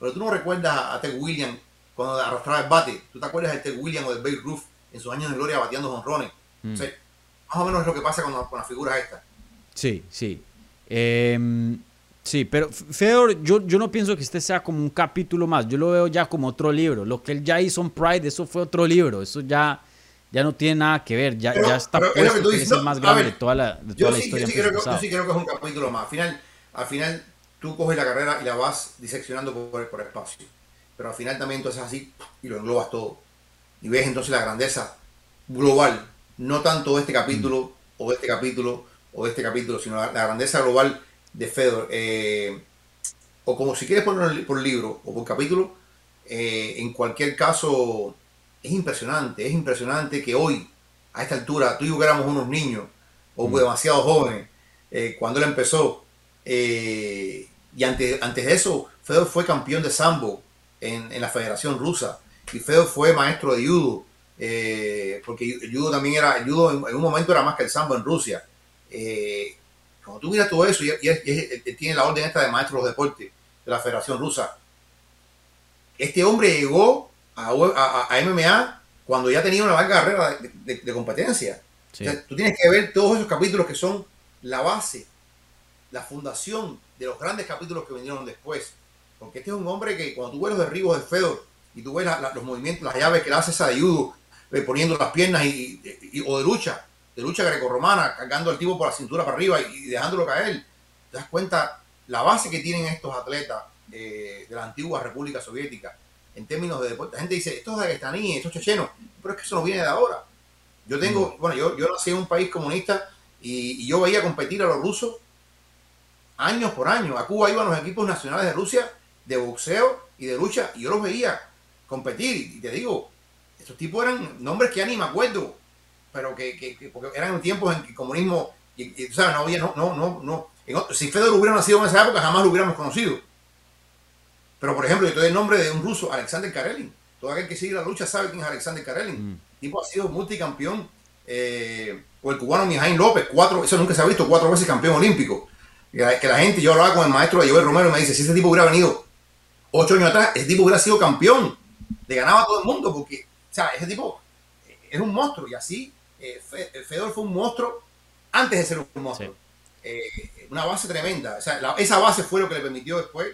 [0.00, 1.58] pero tú no recuerdas a Ted Williams
[1.94, 5.00] cuando arrastraba el bate, tú te acuerdas de Ted Williams o de Babe Ruth en
[5.00, 6.30] sus años de gloria bateando honrones.
[6.62, 6.74] Mm.
[6.74, 6.88] O sea,
[7.48, 9.22] más o menos es lo que pasa con, la- con las figuras estas.
[9.74, 10.42] Sí, sí.
[10.96, 11.76] Em,
[12.22, 15.66] sí, pero Fedor, yo, yo no pienso que este sea como un capítulo más.
[15.66, 17.04] Yo lo veo ya como otro libro.
[17.04, 19.20] Lo que él ya hizo en Pride, eso fue otro libro.
[19.20, 19.80] Eso ya,
[20.30, 21.36] ya no tiene nada que ver.
[21.36, 23.32] Ya, Pero- ya está pero es que puesto tú es el no, más grande ver,
[23.32, 24.46] de toda la, de Yo toda la sí, historia.
[24.46, 26.04] yo sí creo que, yo sí creo que es un capítulo más.
[26.04, 26.40] Al final,
[26.74, 27.24] al final
[27.60, 30.46] tú coges la carrera y la vas diseccionando por, por espacio.
[30.96, 33.18] Pero al final también entonces así y lo englobas todo.
[33.82, 34.96] Y ves entonces la grandeza
[35.48, 36.06] global,
[36.38, 40.26] no tanto este capítulo o de este capítulo o de este capítulo, sino la, la
[40.26, 41.00] grandeza global
[41.32, 41.88] de Fedor.
[41.90, 42.62] Eh,
[43.44, 45.74] o como si quieres ponerlo por libro o por capítulo,
[46.26, 48.14] eh, en cualquier caso
[48.62, 50.68] es impresionante, es impresionante que hoy,
[51.12, 52.84] a esta altura, tú y yo que éramos unos niños
[53.36, 54.48] o demasiado jóvenes,
[54.90, 56.04] eh, cuando él empezó,
[56.44, 57.46] eh,
[57.76, 60.42] y antes, antes de eso, Fedor fue campeón de sambo
[60.80, 62.20] en, en la Federación Rusa,
[62.52, 64.04] y Fedor fue maestro de judo,
[64.38, 67.64] eh, porque el judo también era, el judo en, en un momento era más que
[67.64, 68.44] el sambo en Rusia.
[68.96, 69.56] Eh,
[70.04, 72.48] cuando tú miras todo eso, y, y- y- y- y tiene la orden esta de
[72.52, 73.30] maestro de los deportes
[73.64, 74.56] de la Federación Rusa,
[75.98, 80.80] este hombre llegó a, a- a MMA cuando ya tenía una larga carrera de, de-
[80.80, 81.60] de competencia.
[81.92, 82.06] Sí.
[82.06, 84.04] O sea, tú tienes que ver todos esos capítulos que son
[84.42, 85.06] la base,
[85.90, 88.72] la fundación de los grandes capítulos que vinieron después.
[89.18, 91.94] Porque este es un hombre que cuando tú ves los derribos de Fedor y tú
[91.94, 94.14] ves la- la- los movimientos, las llaves que le hace esa de judo,
[94.52, 96.84] eh, poniendo las piernas y, y- y- o de lucha,
[97.14, 100.64] de lucha grecorromana, cargando al tipo por la cintura para arriba y, y dejándolo caer,
[101.10, 103.62] te das cuenta la base que tienen estos atletas
[103.92, 105.96] eh, de la antigua República Soviética
[106.34, 107.16] en términos de deporte.
[107.16, 108.88] La gente dice, estos dagestaníes, estos chechenos,
[109.22, 110.24] pero es que eso no viene de ahora.
[110.86, 113.08] Yo tengo, bueno, yo, yo nací en un país comunista
[113.40, 115.16] y, y yo veía competir a los rusos
[116.36, 117.16] años por año.
[117.16, 118.92] A Cuba iban los equipos nacionales de Rusia
[119.24, 121.40] de boxeo y de lucha y yo los veía
[121.86, 122.36] competir.
[122.56, 123.10] Y te digo,
[123.58, 125.56] estos tipos eran nombres que ya ni me acuerdo,
[126.14, 129.34] pero que, que- que- porque eran tiempos en que el comunismo, y, y, tú sabes,
[129.34, 130.48] no había, no, no, no, no.
[130.66, 133.18] En otro- si Fedor hubiera nacido en esa época, jamás lo hubiéramos conocido.
[134.60, 136.92] Pero, por ejemplo, yo te doy el nombre de un ruso, Alexander Karelin.
[137.20, 139.30] Todo aquel que sigue la lucha sabe quién es Alexander Karelin.
[139.30, 139.32] Mm.
[139.32, 140.88] El tipo ha sido multicampeón.
[141.26, 144.96] eh, o el cubano Mijaín López, cuatro, eso nunca se ha visto, cuatro veces campeón
[144.96, 145.48] olímpico.
[145.92, 147.98] Que la, que la gente, yo hablaba con el maestro de Joel Romero y me
[148.00, 149.04] dice, si ese tipo hubiera venido
[149.70, 151.56] ocho años atrás, ese tipo hubiera sido campeón.
[152.06, 154.20] Le ganaba a todo el mundo porque, o sea, ese tipo
[154.90, 155.46] es un monstruo.
[155.48, 155.92] Y así,
[156.24, 157.82] eh, Fe- Fedor fue un monstruo
[158.32, 159.34] antes de ser un monstruo.
[159.82, 160.00] Eh,
[160.50, 161.36] una base tremenda.
[161.38, 163.28] O sea, la- esa base fue lo que le permitió después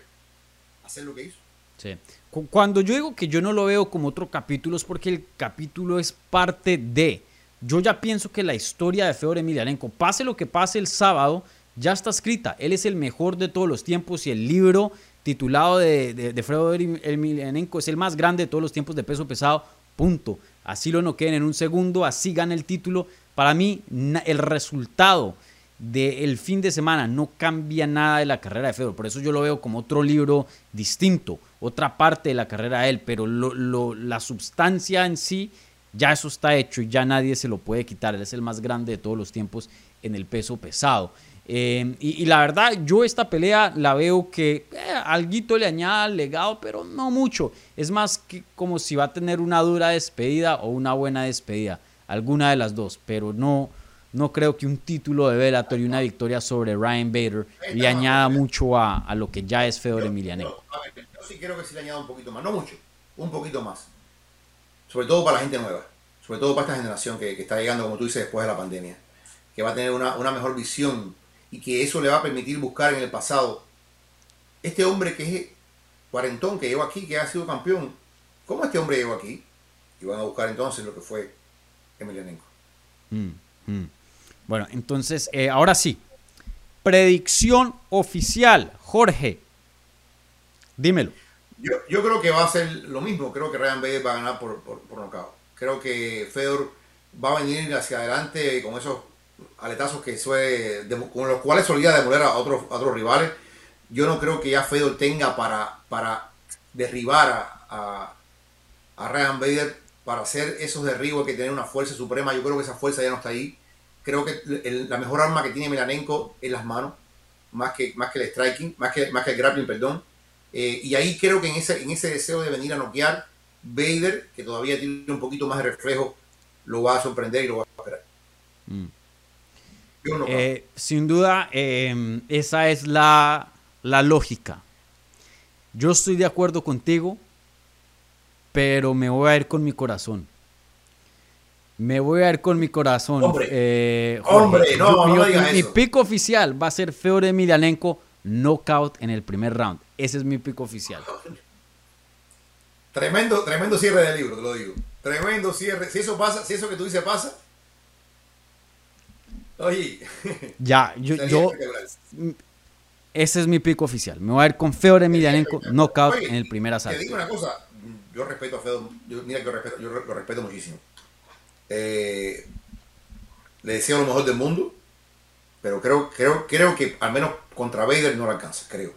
[0.84, 1.36] hacer lo que hizo.
[1.76, 1.96] Sí.
[2.30, 5.24] Cu- Cuando yo digo que yo no lo veo como otro capítulo es porque el
[5.36, 7.22] capítulo es parte de.
[7.60, 11.44] Yo ya pienso que la historia de Fedor Emelianenko, pase lo que pase el sábado,
[11.76, 12.56] ya está escrita.
[12.58, 16.42] Él es el mejor de todos los tiempos y el libro titulado de, de, de
[16.42, 19.64] Fedor Emelianenko es el más grande de todos los tiempos de peso pesado.
[19.96, 20.38] Punto.
[20.64, 23.06] Así lo noqueen en un segundo, así gana el título.
[23.34, 25.34] Para mí, el resultado
[25.78, 28.94] del fin de semana no cambia nada de la carrera de Fedor.
[28.94, 32.90] Por eso yo lo veo como otro libro distinto, otra parte de la carrera de
[32.90, 35.50] él, pero la sustancia en sí,
[35.92, 38.14] ya eso está hecho y ya nadie se lo puede quitar.
[38.14, 39.70] Él es el más grande de todos los tiempos
[40.02, 41.12] en el peso pesado.
[41.52, 46.60] Eh, y, la verdad, yo esta pelea la veo que eh, le añada al legado,
[46.60, 47.50] pero no mucho.
[47.76, 51.80] Es más que como si va a tener una dura despedida o una buena despedida.
[52.06, 53.68] Alguna de las dos, pero no,
[54.12, 58.28] no creo que un título de Bellator y una victoria sobre Ryan Bader le añada
[58.28, 60.62] mucho a, a lo que ya es Fedor Emelianenko.
[60.94, 62.76] Yo, sí creo que sí le añado un poquito más, no mucho,
[63.16, 63.88] un poquito más.
[64.86, 65.84] Sobre todo para la gente nueva,
[66.24, 68.56] sobre todo para esta generación que, que está llegando, como tú dices, después de la
[68.56, 68.96] pandemia,
[69.56, 71.18] que va a tener una, una mejor visión
[71.50, 73.64] y que eso le va a permitir buscar en el pasado
[74.62, 75.46] este hombre que es
[76.10, 77.92] cuarentón, que llegó aquí, que ha sido campeón.
[78.46, 79.42] ¿Cómo este hombre llegó aquí?
[80.00, 81.30] Y van a buscar entonces lo que fue
[81.98, 82.44] Emelianenko.
[83.10, 83.30] Mm,
[83.66, 83.88] mm.
[84.46, 85.98] Bueno, entonces, eh, ahora sí.
[86.82, 89.38] Predicción oficial, Jorge.
[90.76, 91.12] Dímelo.
[91.58, 93.32] Yo, yo creo que va a ser lo mismo.
[93.32, 95.28] Creo que Ryan Bader va a ganar por, por, por nocaut.
[95.54, 96.72] Creo que Fedor
[97.22, 99.00] va a venir hacia adelante con esos
[99.58, 103.30] aletazos que suele, con los cuales solía demoler a otros, a otros rivales.
[103.90, 106.30] yo no creo que ya Fedor tenga para, para
[106.72, 108.14] derribar a, a,
[108.96, 112.32] a Ryan Bader, para hacer esos derribos que tener una fuerza suprema.
[112.34, 113.56] Yo creo que esa fuerza ya no está ahí.
[114.02, 116.94] Creo que el- la mejor arma que tiene Milanenko es las manos,
[117.52, 120.02] más que, más que el striking, más que, más que el grappling, perdón.
[120.52, 123.26] Eh, y ahí creo que en ese, en ese deseo de venir a noquear,
[123.62, 126.16] Vader, que todavía tiene un poquito más de reflejo,
[126.64, 128.04] lo va a sorprender y lo va a esperar.
[128.66, 128.86] Mm.
[130.04, 133.48] No Eh, sin duda, eh, esa es la,
[133.82, 134.62] la lógica.
[135.72, 137.16] Yo estoy de acuerdo contigo,
[138.52, 140.26] pero me voy a ir con mi corazón.
[141.78, 143.22] Me voy a ir con mi corazón.
[143.24, 143.48] Hombre.
[143.50, 145.72] eh, Hombre, no, no yo- mi eso.
[145.72, 149.78] pico oficial va a ser Feodor Emelianenko knockout en el primer round.
[149.96, 151.02] Ese es mi pico oficial.
[152.92, 154.74] Tremendo, tremendo cierre del libro, te lo digo.
[155.02, 155.88] Tremendo cierre.
[155.88, 157.36] Si eso pasa, si eso que tú dices pasa.
[159.60, 160.00] Oye,
[160.58, 161.14] Ya, yo,
[163.14, 164.20] ese es mi pico oficial.
[164.20, 167.00] Me voy a ir con Feodor Emelianenko knockout Oye, en el primer Te asalto.
[167.00, 167.66] digo una cosa,
[168.14, 170.78] yo respeto a Fedor, yo, mira que yo, respeto, yo lo respeto muchísimo.
[171.68, 172.46] Eh,
[173.62, 174.74] le deseo lo mejor del mundo,
[175.60, 178.92] pero creo, creo, creo que al menos contra Vader no lo alcanza, creo.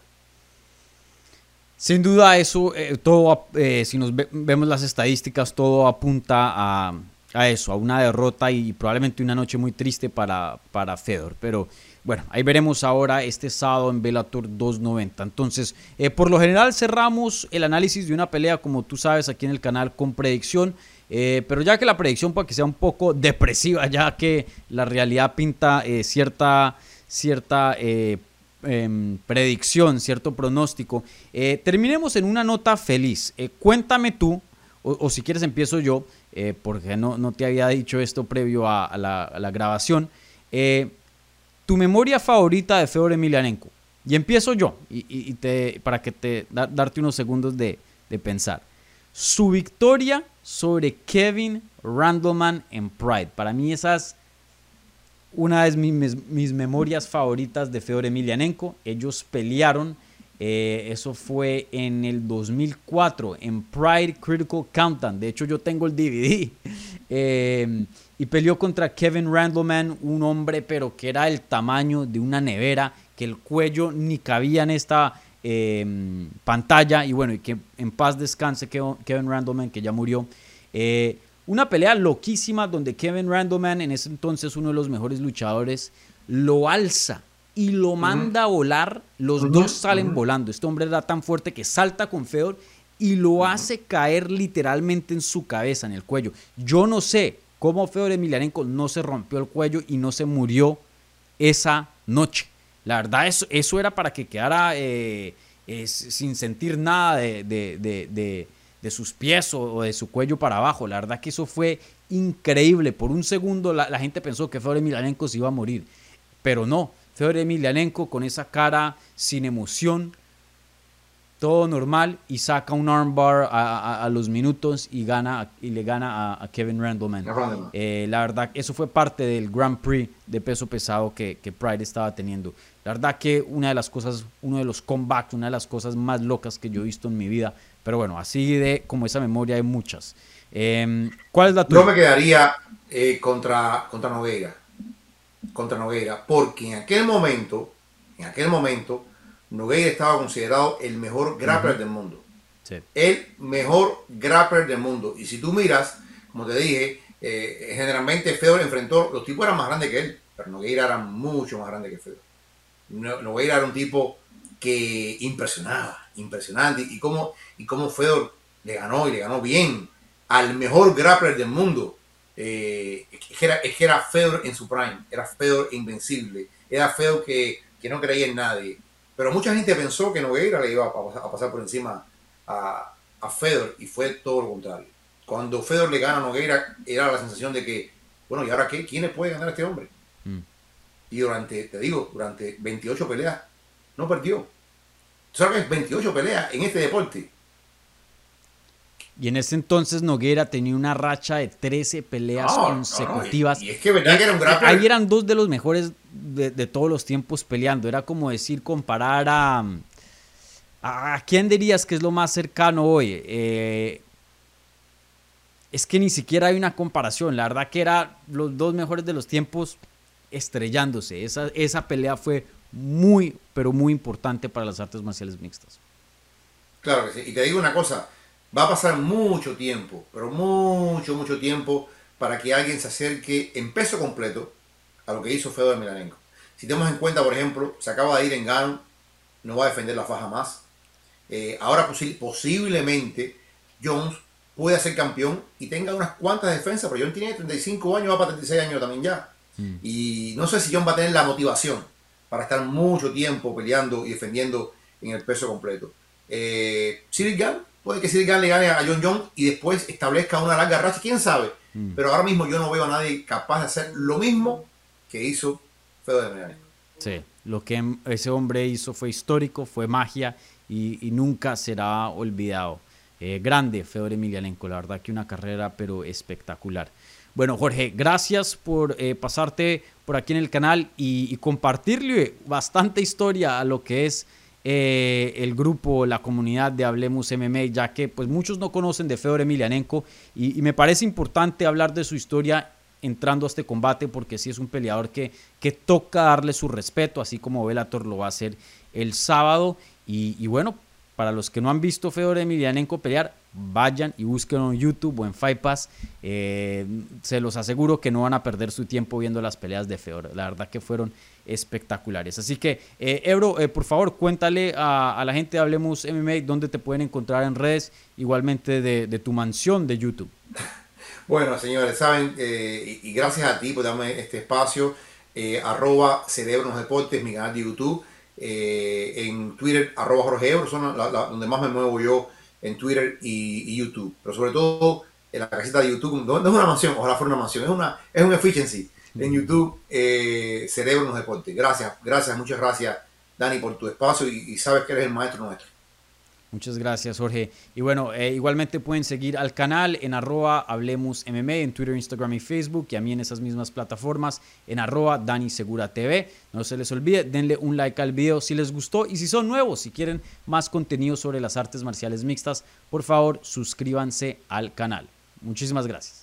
[1.77, 6.93] Sin duda eso, eh, todo, eh, si nos ve- vemos las estadísticas, todo apunta a,
[7.33, 11.35] a eso, a una derrota y probablemente una noche muy triste para, para Fedor.
[11.39, 11.67] Pero
[12.03, 15.23] bueno, ahí veremos ahora este sábado en Bellator 290.
[15.23, 19.45] Entonces, eh, por lo general cerramos el análisis de una pelea, como tú sabes, aquí
[19.45, 20.75] en el canal con predicción.
[21.09, 24.85] Eh, pero ya que la predicción para que sea un poco depresiva, ya que la
[24.85, 26.75] realidad pinta eh, cierta,
[27.07, 31.03] cierta em, predicción, cierto pronóstico.
[31.63, 33.33] Terminemos en una nota feliz.
[33.59, 34.41] Cuéntame tú,
[34.81, 36.05] o si quieres empiezo yo,
[36.35, 40.09] eh, porque no, no te había dicho esto previo a, la, grabación.
[40.51, 40.89] Eh,
[41.65, 43.69] tu memoria favorita de Fedor Emelianenko.
[44.05, 45.33] Y empiezo yo, y,
[45.79, 47.79] para que te da- darte unos segundos de,
[48.09, 48.61] de pensar.
[49.13, 53.27] Su victoria sobre Kevin Randleman en Pride.
[53.33, 54.15] Para mí esa es
[55.31, 58.75] una de mis, mis memorias favoritas de Fedor Emelianenko.
[58.83, 59.95] Ellos pelearon,
[60.45, 65.17] eh, eso fue en el 2004, en Pride Critical Countdown.
[65.17, 66.49] De hecho, yo tengo el DVD.
[67.15, 67.85] Eh,
[68.17, 72.91] y peleó contra Kevin Randleman, un hombre, pero que era el tamaño de una nevera,
[73.15, 75.85] que el cuello ni cabía en esta eh,
[76.43, 77.05] pantalla.
[77.05, 80.25] Y bueno, y que en paz descanse Kev- Kevin Randleman, que ya murió.
[80.73, 85.91] Eh, una pelea loquísima donde Kevin Randleman, en ese entonces uno de los mejores luchadores,
[86.27, 87.21] lo alza
[87.55, 89.01] y lo manda a volar.
[89.17, 90.51] Los dos salen volando.
[90.51, 92.57] Este hombre era tan fuerte que salta con Fedor
[92.99, 96.31] y lo hace caer literalmente en su cabeza, en el cuello.
[96.57, 100.79] Yo no sé cómo Fedor Emelianenko no se rompió el cuello y no se murió
[101.39, 102.47] esa noche.
[102.85, 105.33] La verdad, eso, eso era para que quedara eh,
[105.67, 108.47] eh, sin sentir nada de, de- de-
[108.81, 110.87] de- sus pies o, o de su cuello para abajo.
[110.87, 111.79] La verdad que eso fue
[112.09, 112.91] increíble.
[112.91, 115.85] Por un segundo la, la gente pensó que Fedor Emelianenko se iba a morir.
[116.41, 120.13] Pero no, Fedor Emelianenko con esa cara sin emoción,
[121.39, 125.83] todo normal y saca un armbar a, a- a los minutos y gana y le
[125.83, 127.25] gana a, a Kevin Randleman.
[127.73, 131.83] Eh, la verdad, eso fue parte del Grand Prix de peso pesado que, que Pride
[131.83, 132.53] estaba teniendo.
[132.85, 135.97] La verdad que una de las cosas, uno de los comebacks, una de las cosas
[135.97, 137.53] más locas que yo he visto en mi vida.
[137.83, 140.15] Pero bueno, así de como esa memoria hay muchas.
[140.49, 141.81] Em, ¿Cuál es la tuya?
[141.81, 142.53] Yo me quedaría
[142.89, 144.55] eh, contra, contra Nogueira.
[145.51, 146.25] Contra Nogueira.
[146.25, 147.73] Porque en aquel momento,
[148.17, 149.03] en aquel momento,
[149.49, 152.23] Nogueira estaba considerado el mejor grappler del mundo.
[152.63, 152.79] Sí.
[152.95, 155.15] El mejor grappler del mundo.
[155.17, 155.97] Y si tú miras,
[156.31, 160.49] como te dije, eh, generalmente Fedor enfrentó, los tipos eran más grandes que él, pero
[160.49, 162.19] Nogueira era mucho más grande que Fedor.
[162.89, 164.17] No- Nogueira era un tipo
[164.59, 166.81] que impresionaba, impresionante.
[166.81, 168.33] Y cómo, y cómo Fedor
[168.63, 169.89] le ganó y le ganó bien
[170.29, 171.97] al mejor grappler del mundo.
[172.35, 173.07] Eh,
[173.41, 178.25] era, era Fedor en su prime, era Fedor invencible, era Fedor que, que no creía
[178.27, 178.77] en nadie.
[179.15, 182.05] Pero mucha gente pensó que Nogueira le iba a, pas- a pasar por encima
[182.47, 184.87] a, a Fedor y fue todo lo contrario.
[185.25, 187.91] Cuando Fedor le gana a Nogueira, era la sensación de que,
[188.27, 188.85] bueno, ¿y ahora qué?
[188.85, 189.87] ¿Quiénes pueden ganar a este hombre?
[190.25, 190.39] Mm.
[191.11, 193.41] Y durante, te digo, durante 28 peleas,
[193.97, 194.47] no perdió.
[195.31, 197.29] ¿Tú sabes que es 28 peleas en este deporte?
[199.21, 203.61] Y en ese entonces Noguera tenía una racha de 13 peleas No, no, no, consecutivas.
[203.61, 204.69] y- y es que verdad que era un grappler.
[204.69, 207.87] Ahí eran dos de los mejores de, de todos los tiempos peleando.
[207.87, 209.63] Era como decir, comparar a...
[210.81, 213.21] ¿A quién dirías que es lo más cercano hoy?
[213.25, 214.01] Eh,
[215.71, 217.35] es que ni siquiera hay una comparación.
[217.35, 219.77] La verdad que eran los dos mejores de los tiempos
[220.31, 221.23] estrellándose.
[221.23, 225.79] Esa, esa pelea fue muy, pero muy importante para las artes marciales mixtas.
[226.81, 227.29] Claro que sí.
[227.29, 228.09] Y te digo una cosa,
[228.55, 233.73] va a pasar mucho tiempo, pero mucho, mucho tiempo para que alguien se acerque en
[233.73, 234.53] peso completo
[235.05, 236.17] a lo que hizo Fedor Emelianenko.
[236.55, 238.81] Si tenemos en cuenta, por ejemplo, se acaba de ir en Gano,
[239.43, 240.61] no va a defender la faja más.
[241.29, 241.87] Eh, ahora
[242.19, 243.35] posiblemente
[243.83, 244.15] Jones
[244.55, 248.31] pueda ser campeón y tenga unas cuantas defensas, pero John tiene 35 años, va para
[248.31, 249.29] 36 años también ya.
[249.57, 249.75] Mm.
[249.81, 251.83] Y no sé si John va a tener la motivación
[252.29, 255.91] para estar mucho tiempo peleando y defendiendo en el peso completo.
[256.29, 257.05] Eh,
[257.83, 261.19] puede que Cyril le gane a John John y después establezca una larga racha, quién
[261.19, 261.51] sabe.
[261.73, 261.91] Mm.
[261.95, 264.65] Pero ahora mismo yo no veo a nadie capaz de hacer lo mismo
[265.09, 265.61] que hizo
[266.05, 266.63] Fedor Emelianenko.
[266.97, 270.37] Sí, lo que ese hombre hizo fue histórico, fue magia
[270.69, 272.79] y, nunca será olvidado.
[273.19, 276.89] Eh, grande Fedor Emelianenko, la verdad que una carrera pero espectacular.
[277.35, 283.59] Bueno, Jorge, gracias por eh, pasarte por aquí en el canal y, compartirle bastante historia
[283.59, 284.27] a lo que es
[284.63, 289.17] eh, el grupo, la comunidad de Hablemos MMA, ya que pues muchos no conocen de
[289.17, 290.03] Fedor Emelianenko
[290.35, 292.69] y, y me parece importante hablar de su historia
[293.03, 297.21] entrando a este combate porque sí es un peleador que, que toca darle su respeto,
[297.21, 298.57] así como Velator lo va a hacer
[298.93, 299.77] el sábado.
[300.07, 300.75] Y, bueno,
[301.15, 305.25] para los que no han visto Fedor Emelianenko pelear, vayan y busquen en YouTube o
[305.25, 305.89] en Fight Pass.
[306.23, 306.85] Eh,
[307.21, 310.31] se los aseguro que no van a perder su tiempo viendo las peleas de Fedor.
[310.33, 311.13] La verdad que fueron
[311.45, 312.39] espectaculares.
[312.39, 316.69] Así que, eh, Ebro, eh, por favor, cuéntale a, la gente de Hablemos MMA dónde
[316.69, 320.29] te pueden encontrar en redes, igualmente de, de tu mansión de YouTube.
[321.27, 324.93] Bueno, señores, saben, eh, y, gracias a ti por darme este espacio,
[325.33, 328.03] eh, arroba Cerebro Deportes, mi canal de YouTube,
[328.35, 332.29] eh, en Twitter, arroba Jorge Ebro, son donde más me muevo yo
[332.61, 336.65] en Twitter y, YouTube, pero sobre todo en la casita de YouTube, no, es una
[336.65, 341.55] mansión, ojalá fuera una mansión, es una es un efficiency en YouTube, Cerebro en Deportes.
[341.55, 342.97] Gracias, gracias, muchas gracias,
[343.37, 345.73] Dani, por tu espacio y, y sabes que eres el maestro nuestro.
[346.53, 347.51] Muchas gracias, Jorge.
[347.73, 352.33] Y bueno, eh, igualmente pueden seguir al canal en arroba Hablemos MMA en Twitter, Instagram
[352.33, 356.29] y Facebook y a mí en esas mismas plataformas en arroba Dani Segura TV.
[356.53, 359.47] No se les olvide, denle un like al video si les gustó y si son
[359.47, 365.09] nuevos, si quieren más contenido sobre las artes marciales mixtas, por favor suscríbanse al canal.
[365.41, 366.22] Muchísimas gracias.